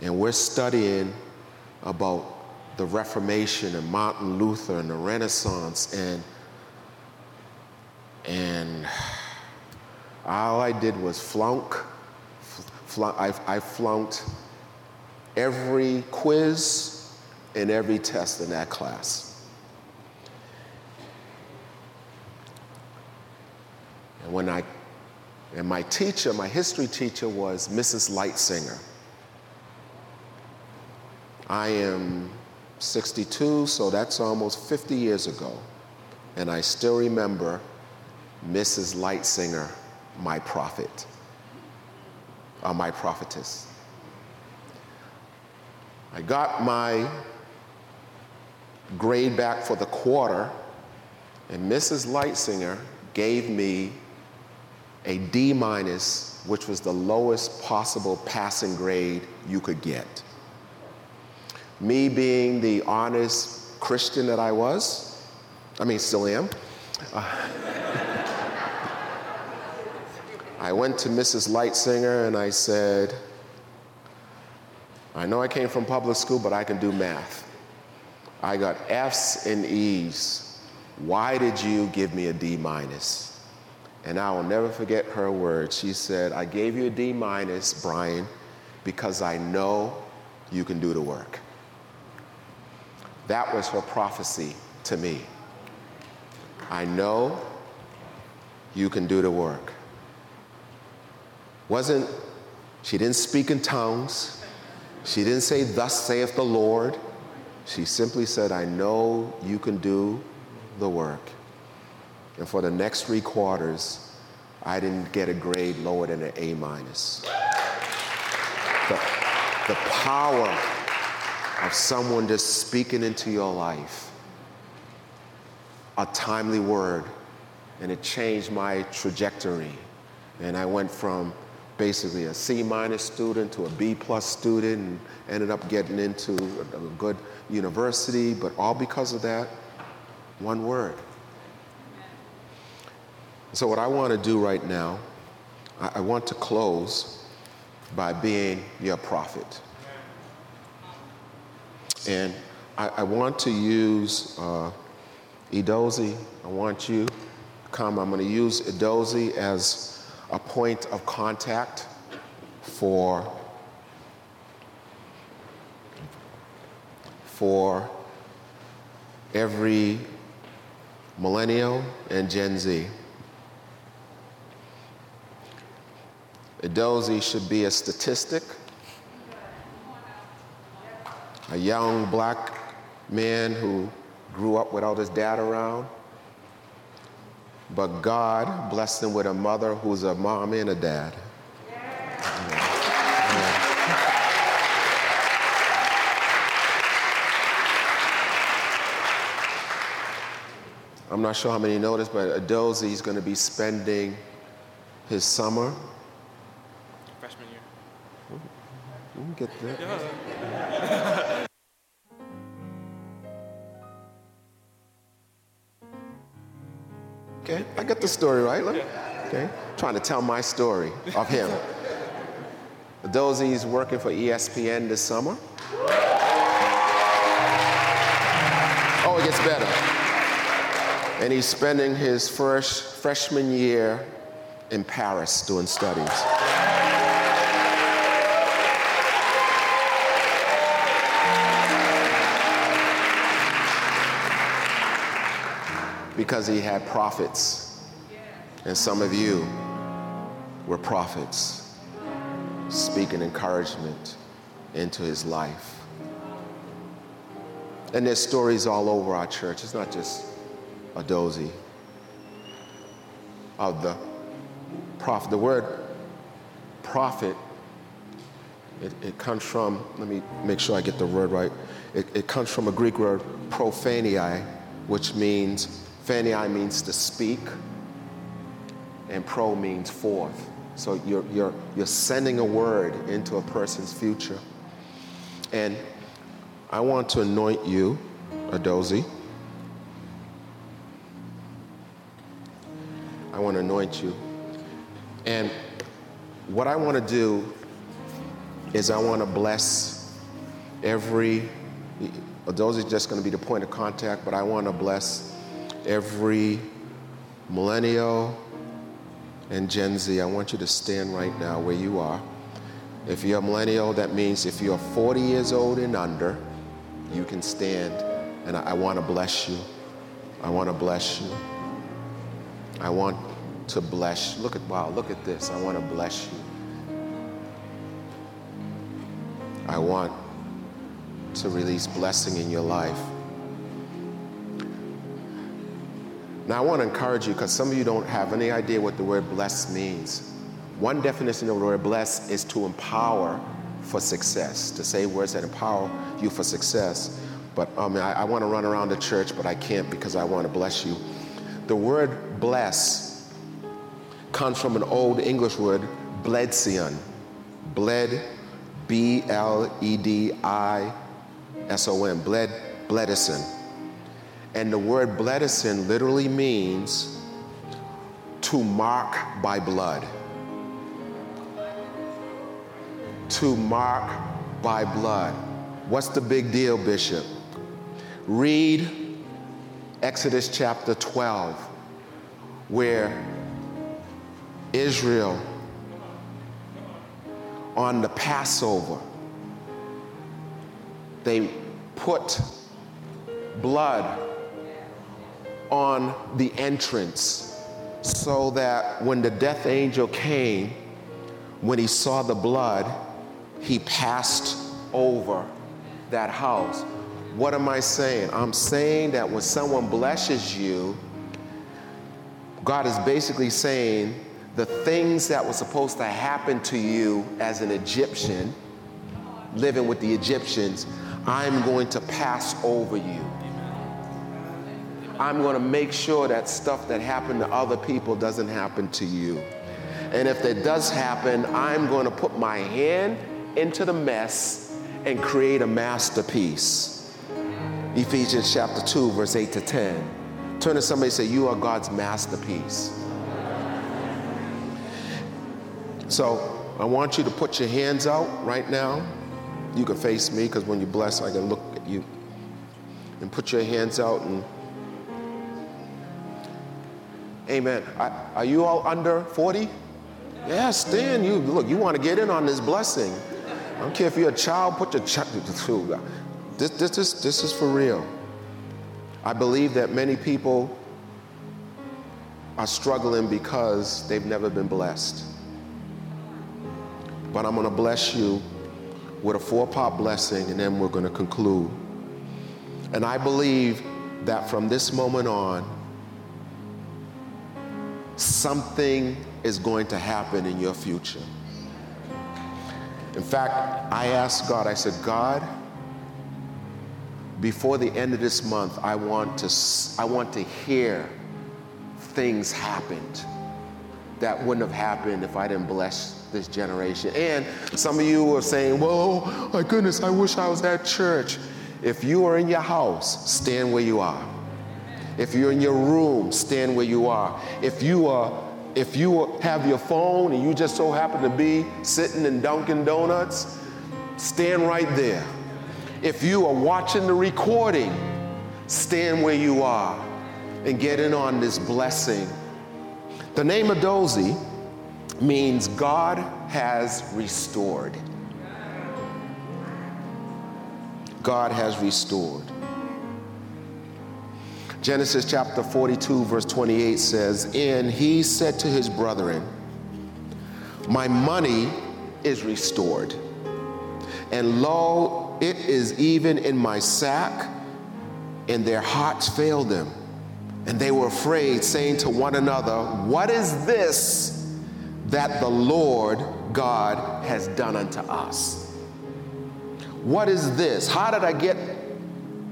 and 0.00 0.18
we're 0.18 0.32
studying 0.32 1.12
about 1.82 2.34
the 2.76 2.84
Reformation 2.84 3.74
and 3.76 3.88
Martin 3.90 4.38
Luther 4.38 4.78
and 4.78 4.90
the 4.90 4.94
Renaissance, 4.94 5.94
and 5.94 6.22
and 8.26 8.86
all 10.24 10.60
I 10.60 10.72
did 10.72 10.96
was 10.96 11.20
flunk. 11.20 11.74
flunk 12.86 13.16
I, 13.18 13.32
I 13.46 13.60
flunked 13.60 14.24
every 15.36 16.02
quiz 16.10 17.12
and 17.54 17.70
every 17.70 17.98
test 17.98 18.40
in 18.40 18.50
that 18.50 18.70
class. 18.70 19.46
And 24.24 24.32
when 24.32 24.48
I 24.48 24.64
and 25.54 25.68
my 25.68 25.82
teacher, 25.82 26.32
my 26.32 26.48
history 26.48 26.88
teacher, 26.88 27.28
was 27.28 27.68
Mrs. 27.68 28.10
Lightsinger. 28.10 28.80
I 31.48 31.68
am 31.68 32.30
62, 32.78 33.66
so 33.66 33.90
that's 33.90 34.20
almost 34.20 34.68
50 34.68 34.94
years 34.94 35.26
ago. 35.26 35.52
And 36.36 36.50
I 36.50 36.60
still 36.60 36.98
remember 36.98 37.60
Mrs. 38.50 38.96
Lightsinger, 38.96 39.70
my 40.20 40.38
prophet, 40.38 41.06
or 42.62 42.70
uh, 42.70 42.74
my 42.74 42.90
prophetess. 42.90 43.66
I 46.12 46.22
got 46.22 46.62
my 46.62 47.08
grade 48.98 49.36
back 49.36 49.62
for 49.62 49.76
the 49.76 49.86
quarter, 49.86 50.50
and 51.50 51.70
Mrs. 51.70 52.06
Lightsinger 52.06 52.78
gave 53.12 53.50
me 53.50 53.92
a 55.04 55.18
D 55.18 55.52
minus, 55.52 56.42
which 56.46 56.68
was 56.68 56.80
the 56.80 56.92
lowest 56.92 57.62
possible 57.62 58.16
passing 58.24 58.76
grade 58.76 59.22
you 59.48 59.60
could 59.60 59.80
get. 59.82 60.22
Me 61.80 62.08
being 62.08 62.60
the 62.60 62.82
honest 62.82 63.80
Christian 63.80 64.26
that 64.26 64.38
I 64.38 64.52
was, 64.52 65.22
I 65.80 65.84
mean, 65.84 65.98
still 65.98 66.26
am, 66.26 66.48
uh, 67.12 67.48
I 70.60 70.72
went 70.72 70.96
to 70.98 71.08
Mrs. 71.08 71.48
Lightsinger 71.48 72.26
and 72.26 72.36
I 72.36 72.50
said, 72.50 73.14
I 75.14 75.26
know 75.26 75.42
I 75.42 75.48
came 75.48 75.68
from 75.68 75.84
public 75.84 76.16
school, 76.16 76.38
but 76.38 76.52
I 76.52 76.64
can 76.64 76.78
do 76.78 76.90
math. 76.90 77.46
I 78.42 78.56
got 78.56 78.76
F's 78.88 79.46
and 79.46 79.64
E's. 79.64 80.58
Why 80.98 81.38
did 81.38 81.62
you 81.62 81.86
give 81.88 82.14
me 82.14 82.26
a 82.26 82.32
D 82.32 82.56
minus? 82.56 83.40
And 84.04 84.18
I 84.18 84.30
will 84.32 84.42
never 84.42 84.68
forget 84.68 85.06
her 85.06 85.30
words. 85.30 85.78
She 85.78 85.92
said, 85.92 86.32
I 86.32 86.44
gave 86.44 86.76
you 86.76 86.86
a 86.86 86.90
D 86.90 87.12
minus, 87.12 87.82
Brian, 87.82 88.26
because 88.84 89.22
I 89.22 89.38
know 89.38 89.94
you 90.52 90.64
can 90.64 90.78
do 90.78 90.92
the 90.92 91.00
work. 91.00 91.40
That 93.28 93.54
was 93.54 93.68
her 93.68 93.80
prophecy 93.80 94.54
to 94.84 94.96
me. 94.96 95.22
I 96.70 96.84
know 96.84 97.38
you 98.74 98.90
can 98.90 99.06
do 99.06 99.22
the 99.22 99.30
work. 99.30 99.72
Wasn't, 101.68 102.08
she 102.82 102.98
didn't 102.98 103.16
speak 103.16 103.50
in 103.50 103.60
tongues. 103.60 104.42
She 105.04 105.24
didn't 105.24 105.42
say, 105.42 105.64
Thus 105.64 105.98
saith 106.06 106.36
the 106.36 106.44
Lord. 106.44 106.98
She 107.66 107.84
simply 107.84 108.26
said, 108.26 108.52
I 108.52 108.64
know 108.66 109.32
you 109.42 109.58
can 109.58 109.78
do 109.78 110.22
the 110.78 110.88
work. 110.88 111.30
And 112.36 112.48
for 112.48 112.60
the 112.60 112.70
next 112.70 113.04
three 113.04 113.20
quarters, 113.20 114.12
I 114.62 114.80
didn't 114.80 115.12
get 115.12 115.28
a 115.28 115.34
grade 115.34 115.76
lower 115.78 116.06
than 116.06 116.22
an 116.22 116.32
A 116.36 116.54
minus. 116.54 117.20
The, 118.88 119.00
the 119.68 119.74
power 119.74 120.54
of 121.62 121.72
someone 121.72 122.28
just 122.28 122.66
speaking 122.66 123.02
into 123.02 123.30
your 123.30 123.52
life, 123.52 124.10
a 125.98 126.06
timely 126.06 126.60
word, 126.60 127.04
and 127.80 127.90
it 127.90 128.02
changed 128.02 128.50
my 128.50 128.82
trajectory. 128.84 129.72
And 130.40 130.56
I 130.56 130.66
went 130.66 130.90
from 130.90 131.32
basically 131.76 132.26
a 132.26 132.34
C 132.34 132.62
minus 132.62 133.02
student 133.02 133.52
to 133.52 133.66
a 133.66 133.70
B 133.70 133.94
plus 133.94 134.24
student 134.24 134.78
and 134.78 135.00
ended 135.28 135.50
up 135.50 135.68
getting 135.68 135.98
into 135.98 136.32
a 136.74 136.78
good 136.98 137.16
university, 137.50 138.34
but 138.34 138.52
all 138.58 138.74
because 138.74 139.12
of 139.12 139.22
that 139.22 139.48
one 140.38 140.64
word. 140.64 140.94
So, 143.52 143.68
what 143.68 143.78
I 143.78 143.86
want 143.86 144.12
to 144.12 144.18
do 144.18 144.44
right 144.44 144.64
now, 144.66 144.98
I, 145.80 145.92
I 145.96 146.00
want 146.00 146.26
to 146.28 146.34
close 146.34 147.24
by 147.94 148.12
being 148.12 148.64
your 148.80 148.96
prophet. 148.96 149.60
And 152.06 152.34
I, 152.76 152.88
I 152.88 153.02
want 153.02 153.38
to 153.40 153.50
use 153.50 154.36
uh, 154.38 154.70
Edozi. 155.52 156.16
I 156.44 156.48
want 156.48 156.88
you 156.88 157.06
come. 157.70 157.98
I'm 157.98 158.10
going 158.10 158.20
to 158.20 158.30
use 158.30 158.60
Edozi 158.62 159.34
as 159.36 160.06
a 160.30 160.38
point 160.38 160.86
of 160.86 161.04
contact 161.06 161.86
for 162.62 163.30
for 167.26 167.88
every 169.34 169.98
millennial 171.18 171.84
and 172.10 172.30
Gen 172.30 172.58
Z. 172.58 172.86
Edozi 176.62 177.22
should 177.22 177.48
be 177.48 177.64
a 177.64 177.70
statistic. 177.70 178.42
A 181.50 181.56
young 181.56 182.10
black 182.10 182.58
man 183.10 183.52
who 183.52 183.88
grew 184.32 184.56
up 184.56 184.72
without 184.72 184.98
his 184.98 185.08
dad 185.10 185.38
around. 185.38 185.86
But 187.74 188.02
God 188.02 188.70
blessed 188.70 189.02
him 189.02 189.14
with 189.14 189.26
a 189.26 189.34
mother 189.34 189.74
who's 189.74 190.02
a 190.02 190.14
mom 190.14 190.52
and 190.52 190.70
a 190.70 190.74
dad. 190.74 191.14
I'm 201.10 201.22
not 201.22 201.36
sure 201.36 201.52
how 201.52 201.58
many 201.58 201.78
noticed, 201.78 202.12
but 202.12 202.40
Edozi 202.40 202.90
is 202.90 203.00
going 203.00 203.16
to 203.16 203.22
be 203.22 203.34
spending 203.36 204.16
his 205.08 205.24
summer 205.24 205.72
didn't 209.34 209.60
get 209.60 209.78
that. 209.80 211.46
okay, 217.42 217.64
I 217.76 217.84
got 217.84 218.00
the 218.00 218.08
story 218.08 218.42
right. 218.42 218.62
Okay, 219.26 219.48
trying 219.76 219.94
to 219.94 220.00
tell 220.00 220.22
my 220.22 220.40
story 220.40 220.90
of 221.16 221.28
him. 221.28 221.50
Dozy's 223.06 223.66
working 223.66 223.98
for 223.98 224.10
ESPN 224.10 224.88
this 224.88 225.02
summer. 225.02 225.36
Oh, 229.06 229.18
it 229.20 229.24
gets 229.24 229.38
better. 229.40 229.66
And 231.22 231.30
he's 231.32 231.46
spending 231.46 231.94
his 231.94 232.28
first 232.28 232.96
freshman 232.96 233.52
year 233.52 234.04
in 234.70 234.82
Paris 234.84 235.46
doing 235.46 235.66
studies. 235.66 236.33
Because 246.24 246.46
he 246.46 246.58
had 246.58 246.86
prophets. 246.86 247.82
And 248.64 248.74
some 248.74 249.02
of 249.02 249.12
you 249.12 249.46
were 250.66 250.78
prophets 250.78 251.76
speaking 252.70 253.20
encouragement 253.20 254.16
into 254.72 255.02
his 255.02 255.26
life. 255.26 255.78
And 257.92 258.06
there's 258.06 258.20
stories 258.20 258.66
all 258.66 258.88
over 258.88 259.14
our 259.14 259.26
church. 259.26 259.62
It's 259.64 259.74
not 259.74 259.92
just 259.92 260.24
a 260.96 261.02
dozy 261.02 261.50
of 263.58 263.82
the 263.82 263.94
prophet. 264.98 265.28
The 265.28 265.36
word 265.36 265.78
prophet, 266.82 267.36
it, 268.80 268.94
it, 269.02 269.18
comes 269.18 269.42
from, 269.42 269.84
let 269.98 270.08
me 270.08 270.22
make 270.42 270.58
sure 270.58 270.74
I 270.74 270.80
get 270.80 270.98
the 270.98 271.06
word 271.06 271.32
right. 271.32 271.52
It, 271.92 272.06
it 272.16 272.26
comes 272.26 272.48
from 272.48 272.66
a 272.66 272.72
Greek 272.72 272.98
word, 272.98 273.20
prophanii, 273.50 274.42
which 274.86 275.12
means, 275.12 275.83
phanii 276.06 276.50
means 276.50 276.82
to 276.82 276.92
speak, 276.92 277.40
and 279.08 279.24
pro 279.24 279.54
means 279.54 279.90
forth. 279.90 280.50
So 280.76 281.00
you're, 281.06 281.24
you're, 281.32 281.54
you're 281.76 281.86
sending 281.86 282.38
a 282.38 282.44
word 282.44 282.94
into 283.08 283.36
a 283.36 283.42
person's 283.42 283.92
future. 283.92 284.38
And 285.52 285.76
I 286.70 286.80
want 286.80 287.08
to 287.10 287.20
anoint 287.20 287.64
you, 287.64 287.96
Edozi. 288.48 289.04
I 293.32 293.38
want 293.38 293.54
to 293.54 293.60
anoint 293.60 294.02
you. 294.02 294.14
And 295.26 295.50
what 296.48 296.66
I 296.66 296.76
want 296.76 296.96
to 296.96 297.12
do 297.12 297.52
is 298.72 298.90
I 298.90 298.98
want 298.98 299.22
to 299.22 299.26
bless 299.26 300.18
every, 300.82 301.48
those 302.46 302.78
are 302.78 302.88
just 302.88 303.08
going 303.08 303.20
to 303.20 303.24
be 303.24 303.30
the 303.30 303.42
point 303.42 303.64
of 303.64 303.70
contact, 303.70 304.24
but 304.24 304.34
I 304.34 304.42
want 304.42 304.66
to 304.66 304.72
bless 304.72 305.33
every 305.86 306.60
millennial 307.48 308.36
and 309.50 309.70
Gen 309.70 309.98
Z. 309.98 310.20
I 310.20 310.26
want 310.26 310.52
you 310.52 310.58
to 310.58 310.66
stand 310.66 311.14
right 311.14 311.38
now 311.38 311.60
where 311.60 311.74
you 311.74 311.98
are. 311.98 312.20
If 313.06 313.22
you're 313.22 313.38
a 313.38 313.42
millennial, 313.42 313.92
that 313.92 314.14
means 314.14 314.46
if 314.46 314.60
you're 314.60 314.78
40 314.78 315.20
years 315.20 315.52
old 315.52 315.78
and 315.78 315.94
under, 315.94 316.38
you 317.12 317.24
can 317.24 317.42
stand. 317.42 317.92
And 318.46 318.56
I, 318.56 318.62
I 318.62 318.72
want 318.72 318.98
to 318.98 319.02
bless 319.02 319.48
you. 319.48 319.58
I 320.42 320.48
want 320.48 320.68
to 320.68 320.72
bless 320.72 321.20
you. 321.20 321.30
I 322.80 322.88
want 322.88 323.16
to 323.68 323.80
bless. 323.80 324.38
Look 324.38 324.56
at, 324.56 324.62
wow, 324.62 324.90
look 324.90 325.10
at 325.10 325.22
this. 325.24 325.50
I 325.50 325.60
want 325.60 325.78
to 325.78 325.84
bless 325.94 326.28
you. 326.32 326.38
I 329.68 329.78
want 329.78 330.12
to 331.34 331.48
release 331.48 331.86
blessing 331.86 332.40
in 332.40 332.50
your 332.50 332.62
life. 332.62 332.98
Now, 336.46 336.58
I 336.58 336.60
want 336.60 336.82
to 336.82 336.88
encourage 336.88 337.26
you 337.26 337.32
because 337.32 337.52
some 337.52 337.70
of 337.70 337.76
you 337.76 337.84
don't 337.84 338.06
have 338.06 338.32
any 338.32 338.50
idea 338.50 338.80
what 338.80 338.96
the 338.96 339.04
word 339.04 339.28
bless 339.30 339.72
means. 339.72 340.30
One 340.78 341.00
definition 341.00 341.48
of 341.48 341.58
the 341.58 341.64
word 341.64 341.82
bless 341.82 342.30
is 342.30 342.44
to 342.44 342.66
empower 342.66 343.40
for 343.80 344.00
success, 344.00 344.70
to 344.72 344.84
say 344.84 345.06
words 345.06 345.32
that 345.32 345.44
empower 345.44 345.90
you 346.20 346.30
for 346.30 346.42
success. 346.42 347.20
But 347.54 347.68
um, 347.78 347.96
I, 347.96 348.12
I 348.12 348.24
want 348.24 348.42
to 348.42 348.46
run 348.46 348.64
around 348.64 348.88
the 348.88 348.96
church, 348.96 349.36
but 349.36 349.46
I 349.46 349.54
can't 349.54 349.88
because 349.88 350.16
I 350.16 350.24
want 350.24 350.46
to 350.46 350.52
bless 350.52 350.84
you. 350.84 350.96
The 351.66 351.76
word 351.76 352.40
bless 352.40 353.32
comes 354.32 354.60
from 354.60 354.76
an 354.76 354.82
old 354.82 355.20
English 355.20 355.58
word, 355.58 355.82
bledsion. 356.22 356.98
Bled, 357.74 358.22
B 358.86 359.24
L 359.28 359.74
E 359.80 359.96
D 359.96 360.32
I 360.44 360.92
S 361.68 361.88
O 361.88 362.04
N, 362.04 362.20
bled, 362.20 362.50
bledison. 362.88 363.42
And 364.54 364.72
the 364.72 364.78
word 364.78 365.16
bledison 365.18 365.88
literally 365.88 366.28
means 366.28 367.20
to 368.42 368.62
mark 368.62 369.16
by 369.42 369.58
blood. 369.58 370.06
To 373.30 373.56
mark 373.56 374.12
by 374.62 374.84
blood. 374.84 375.34
What's 375.88 376.08
the 376.08 376.20
big 376.20 376.52
deal, 376.52 376.78
Bishop? 376.78 377.24
Read 378.26 378.88
Exodus 380.02 380.48
chapter 380.48 380.94
12, 380.94 381.58
where 382.68 383.26
Israel 384.72 385.40
on 387.76 388.02
the 388.02 388.08
Passover, 388.10 389.00
they 391.24 391.50
put 391.96 392.40
blood 393.60 394.20
on 395.74 396.14
the 396.36 396.52
entrance 396.56 397.60
so 398.02 398.50
that 398.50 399.02
when 399.02 399.20
the 399.20 399.30
death 399.30 399.66
angel 399.66 400.06
came, 400.06 400.70
when 401.62 401.80
he 401.80 401.86
saw 401.88 402.22
the 402.22 402.34
blood, 402.34 402.86
he 403.60 403.80
passed 403.80 404.56
over 404.92 405.44
that 406.10 406.30
house. 406.30 406.82
What 407.34 407.54
am 407.54 407.68
I 407.68 407.80
saying? 407.80 408.30
I'm 408.32 408.52
saying 408.52 409.10
that 409.12 409.28
when 409.28 409.42
someone 409.42 409.88
blesses 409.88 410.56
you, 410.56 410.96
God 412.62 412.86
is 412.86 412.96
basically 413.00 413.50
saying, 413.50 414.14
the 414.54 414.66
things 414.66 415.26
that 415.26 415.44
were 415.44 415.52
supposed 415.52 415.96
to 415.96 416.04
happen 416.04 416.60
to 416.60 416.78
you 416.78 417.26
as 417.40 417.60
an 417.60 417.72
Egyptian, 417.72 418.54
living 419.56 419.88
with 419.88 419.98
the 420.00 420.14
Egyptians, 420.14 420.86
I'm 421.26 421.64
going 421.64 421.88
to 421.88 422.00
pass 422.00 422.54
over 422.62 422.96
you. 422.96 423.24
I'm 425.18 425.42
going 425.42 425.54
to 425.54 425.60
make 425.60 425.92
sure 425.92 426.26
that 426.26 426.48
stuff 426.48 426.88
that 426.88 427.00
happened 427.00 427.40
to 427.40 427.48
other 427.48 427.76
people 427.76 428.16
doesn't 428.16 428.48
happen 428.48 428.88
to 428.92 429.04
you. 429.04 429.38
And 430.12 430.26
if 430.26 430.44
it 430.44 430.64
does 430.64 430.90
happen, 430.90 431.46
I'm 431.46 431.86
going 431.86 432.04
to 432.04 432.10
put 432.10 432.38
my 432.38 432.58
hand 432.58 433.18
into 433.56 433.84
the 433.84 433.92
mess 433.92 434.76
and 435.04 435.20
create 435.20 435.62
a 435.62 435.66
masterpiece. 435.66 437.16
Ephesians 437.94 438.52
chapter 438.52 438.84
2, 438.84 439.12
verse 439.12 439.36
8 439.36 439.52
to 439.52 439.60
10. 439.60 440.58
Turn 440.60 440.74
to 440.74 440.82
somebody 440.82 441.06
and 441.06 441.12
say, 441.12 441.24
You 441.24 441.48
are 441.48 441.54
God's 441.54 441.90
masterpiece. 441.90 443.00
So 446.08 446.74
I 446.78 446.84
want 446.84 447.18
you 447.18 447.24
to 447.24 447.30
put 447.30 447.60
your 447.60 447.68
hands 447.68 448.06
out 448.06 448.44
right 448.44 448.68
now. 448.68 449.06
You 449.76 449.84
can 449.84 449.96
face 449.96 450.32
me 450.32 450.46
because 450.46 450.64
when 450.64 450.80
you 450.80 450.86
bless, 450.86 451.22
I 451.22 451.30
can 451.30 451.48
look 451.48 451.60
at 451.76 451.86
you. 451.86 452.04
And 453.20 453.30
put 453.30 453.52
your 453.52 453.62
hands 453.62 454.00
out 454.00 454.22
and 454.22 454.44
Amen. 457.48 457.82
Are 457.98 458.44
you 458.44 458.64
all 458.64 458.86
under 458.86 459.24
40? 459.24 459.68
Yeah, 460.46 460.70
stand. 460.70 461.24
You 461.24 461.36
look. 461.36 461.68
You 461.68 461.76
want 461.76 461.96
to 461.96 462.02
get 462.02 462.18
in 462.18 462.30
on 462.30 462.46
this 462.46 462.60
blessing. 462.60 463.12
I 463.76 463.80
don't 463.80 463.94
care 463.94 464.06
if 464.06 464.16
you're 464.16 464.30
a 464.30 464.32
child. 464.32 464.76
Put 464.76 464.94
your 464.94 465.04
child. 465.04 465.28
This, 466.56 466.70
this, 466.70 466.90
this, 466.92 467.12
this 467.14 467.42
is 467.42 467.52
for 467.52 467.66
real. 467.66 468.06
I 469.24 469.32
believe 469.32 469.74
that 469.74 469.90
many 469.90 470.14
people 470.14 470.78
are 472.56 472.66
struggling 472.68 473.28
because 473.28 474.08
they've 474.08 474.24
never 474.24 474.48
been 474.48 474.68
blessed. 474.68 475.24
But 477.32 477.44
I'm 477.44 477.56
going 477.56 477.68
to 477.68 477.74
bless 477.74 478.14
you 478.14 478.40
with 479.24 479.34
a 479.34 479.40
four 479.40 479.66
part 479.66 479.96
blessing, 479.96 480.48
and 480.48 480.60
then 480.60 480.78
we're 480.78 480.86
going 480.86 481.04
to 481.04 481.10
conclude. 481.10 481.68
And 482.92 483.04
I 483.04 483.18
believe 483.18 483.82
that 484.24 484.48
from 484.48 484.68
this 484.68 484.92
moment 484.92 485.26
on, 485.26 485.68
something 488.16 489.16
is 489.42 489.58
going 489.58 489.86
to 489.88 489.98
happen 489.98 490.46
in 490.46 490.60
your 490.60 490.74
future. 490.74 491.22
In 493.14 493.22
fact, 493.22 493.92
I 493.92 494.08
asked 494.08 494.48
God, 494.48 494.66
I 494.66 494.74
said, 494.74 494.94
God, 495.04 495.42
before 497.40 497.78
the 497.78 497.90
end 497.92 498.14
of 498.14 498.20
this 498.20 498.44
month, 498.44 498.78
I 498.82 498.94
want 498.96 499.38
to, 499.38 500.00
I 500.00 500.04
want 500.04 500.32
to 500.32 500.42
hear 500.42 501.08
things 501.98 502.50
happened 502.50 503.24
that 504.20 504.42
wouldn't 504.44 504.66
have 504.66 504.74
happened 504.74 505.24
if 505.24 505.36
I 505.36 505.48
didn't 505.48 505.66
bless 505.66 506.26
this 506.32 506.48
generation. 506.48 507.14
And 507.14 507.44
some 507.78 507.98
of 507.98 508.06
you 508.06 508.34
are 508.36 508.42
saying, 508.42 508.80
well, 508.80 509.50
my 509.52 509.62
goodness, 509.62 510.02
I 510.02 510.10
wish 510.10 510.38
I 510.38 510.48
was 510.48 510.62
at 510.62 510.84
church. 510.84 511.38
If 511.82 512.02
you 512.02 512.24
are 512.24 512.38
in 512.38 512.48
your 512.48 512.60
house, 512.60 513.30
stand 513.30 513.72
where 513.72 513.82
you 513.82 514.00
are. 514.00 514.33
If 515.18 515.34
you're 515.34 515.52
in 515.52 515.60
your 515.60 515.74
room, 515.74 516.32
stand 516.32 516.74
where 516.74 516.84
you 516.84 517.06
are. 517.08 517.40
If 517.62 517.82
you 517.82 518.06
are 518.08 518.32
if 518.74 518.96
you 518.96 519.26
have 519.40 519.66
your 519.66 519.78
phone 519.78 520.32
and 520.32 520.42
you 520.42 520.52
just 520.52 520.76
so 520.76 520.90
happen 520.90 521.22
to 521.22 521.28
be 521.28 521.64
sitting 521.82 522.24
in 522.24 522.40
Dunkin' 522.40 522.84
Donuts, 522.84 523.58
stand 524.16 524.66
right 524.66 524.88
there. 524.96 525.24
If 526.02 526.22
you 526.22 526.46
are 526.46 526.52
watching 526.52 527.06
the 527.06 527.14
recording, 527.14 527.94
stand 528.66 529.22
where 529.22 529.34
you 529.34 529.62
are 529.62 530.04
and 530.64 530.80
get 530.80 530.98
in 530.98 531.14
on 531.14 531.40
this 531.40 531.58
blessing. 531.58 532.28
The 533.36 533.44
name 533.44 533.66
Edozi 533.66 534.36
means 535.20 535.68
God 535.68 536.18
has 536.48 537.04
restored. 537.14 537.96
God 541.22 541.52
has 541.52 541.78
restored. 541.78 542.42
Genesis 544.84 545.24
chapter 545.24 545.62
42, 545.62 546.26
verse 546.26 546.44
28 546.44 546.98
says, 546.98 547.46
And 547.54 547.90
he 547.90 548.22
said 548.22 548.58
to 548.58 548.66
his 548.66 548.86
brethren, 548.86 549.42
My 550.90 551.08
money 551.08 551.70
is 552.22 552.42
restored, 552.42 553.14
and 554.30 554.60
lo, 554.60 555.38
it 555.40 555.56
is 555.56 555.98
even 555.98 556.36
in 556.36 556.54
my 556.54 556.80
sack, 556.80 557.48
and 558.50 558.62
their 558.62 558.82
hearts 558.82 559.26
failed 559.26 559.70
them. 559.70 559.90
And 560.66 560.78
they 560.78 560.90
were 560.90 561.06
afraid, 561.06 561.64
saying 561.64 561.96
to 561.98 562.10
one 562.10 562.34
another, 562.34 562.82
What 563.06 563.30
is 563.30 563.64
this 563.64 564.54
that 565.06 565.40
the 565.40 565.48
Lord 565.48 566.18
God 566.52 567.24
has 567.24 567.48
done 567.48 567.74
unto 567.74 568.00
us? 568.00 568.70
What 570.02 570.28
is 570.28 570.54
this? 570.58 570.86
How 570.86 571.10
did 571.10 571.24
I 571.24 571.32
get 571.32 571.56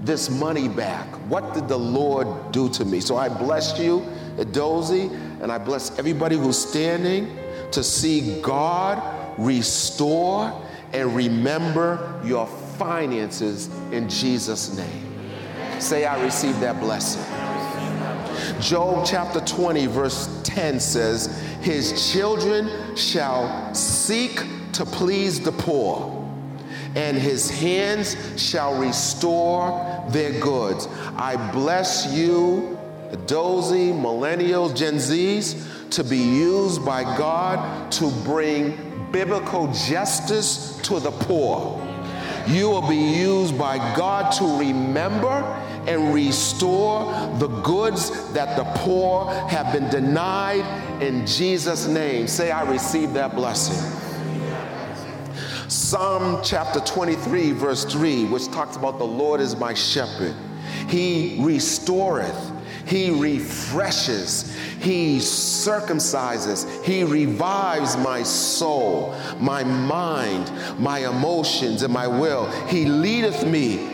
this 0.02 0.28
money 0.28 0.68
back? 0.68 1.06
What 1.28 1.54
did 1.54 1.68
the 1.68 1.78
Lord 1.78 2.52
do 2.52 2.68
to 2.70 2.84
me? 2.84 3.00
So 3.00 3.16
I 3.16 3.28
bless 3.28 3.78
you, 3.78 4.00
Edozi, 4.36 5.10
and 5.40 5.50
I 5.50 5.58
bless 5.58 5.96
everybody 5.98 6.36
who's 6.36 6.58
standing 6.58 7.36
to 7.70 7.82
see 7.82 8.40
God 8.42 9.00
restore 9.38 10.52
and 10.92 11.14
remember 11.14 12.20
your 12.24 12.46
finances 12.46 13.68
in 13.92 14.08
Jesus' 14.08 14.76
name. 14.76 15.08
Say, 15.80 16.04
I 16.04 16.22
receive 16.22 16.58
that 16.60 16.80
blessing. 16.80 17.22
Job 18.60 19.06
chapter 19.06 19.40
20, 19.40 19.86
verse 19.86 20.40
10 20.44 20.80
says, 20.80 21.40
His 21.60 22.12
children 22.12 22.96
shall 22.96 23.74
seek 23.74 24.44
to 24.72 24.84
please 24.84 25.40
the 25.40 25.52
poor 25.52 26.21
and 26.94 27.16
his 27.16 27.50
hands 27.50 28.16
shall 28.36 28.78
restore 28.78 30.04
their 30.10 30.38
goods. 30.40 30.88
I 31.16 31.36
bless 31.52 32.12
you, 32.12 32.78
Dozy, 33.26 33.92
millennials, 33.92 34.74
Gen 34.76 34.94
Zs, 34.94 35.90
to 35.90 36.04
be 36.04 36.18
used 36.18 36.84
by 36.84 37.02
God 37.02 37.92
to 37.92 38.10
bring 38.24 39.08
biblical 39.12 39.70
justice 39.72 40.78
to 40.82 40.98
the 40.98 41.10
poor. 41.10 41.78
You 42.46 42.70
will 42.70 42.88
be 42.88 42.96
used 42.96 43.56
by 43.58 43.76
God 43.94 44.32
to 44.32 44.58
remember 44.58 45.42
and 45.86 46.14
restore 46.14 47.12
the 47.38 47.48
goods 47.48 48.10
that 48.32 48.56
the 48.56 48.64
poor 48.80 49.32
have 49.48 49.72
been 49.72 49.88
denied 49.90 50.64
in 51.02 51.26
Jesus' 51.26 51.86
name. 51.86 52.26
Say, 52.26 52.50
I 52.50 52.62
receive 52.62 53.12
that 53.14 53.34
blessing. 53.34 54.11
Psalm 55.72 56.38
chapter 56.44 56.80
23, 56.80 57.52
verse 57.52 57.86
3, 57.86 58.26
which 58.26 58.46
talks 58.48 58.76
about 58.76 58.98
the 58.98 59.06
Lord 59.06 59.40
is 59.40 59.56
my 59.56 59.72
shepherd. 59.72 60.34
He 60.86 61.38
restoreth, 61.40 62.52
He 62.86 63.08
refreshes, 63.10 64.54
He 64.82 65.16
circumcises, 65.16 66.66
He 66.84 67.04
revives 67.04 67.96
my 67.96 68.22
soul, 68.22 69.14
my 69.40 69.64
mind, 69.64 70.52
my 70.78 71.08
emotions, 71.08 71.82
and 71.82 71.92
my 71.92 72.06
will. 72.06 72.50
He 72.66 72.84
leadeth 72.84 73.46
me 73.46 73.88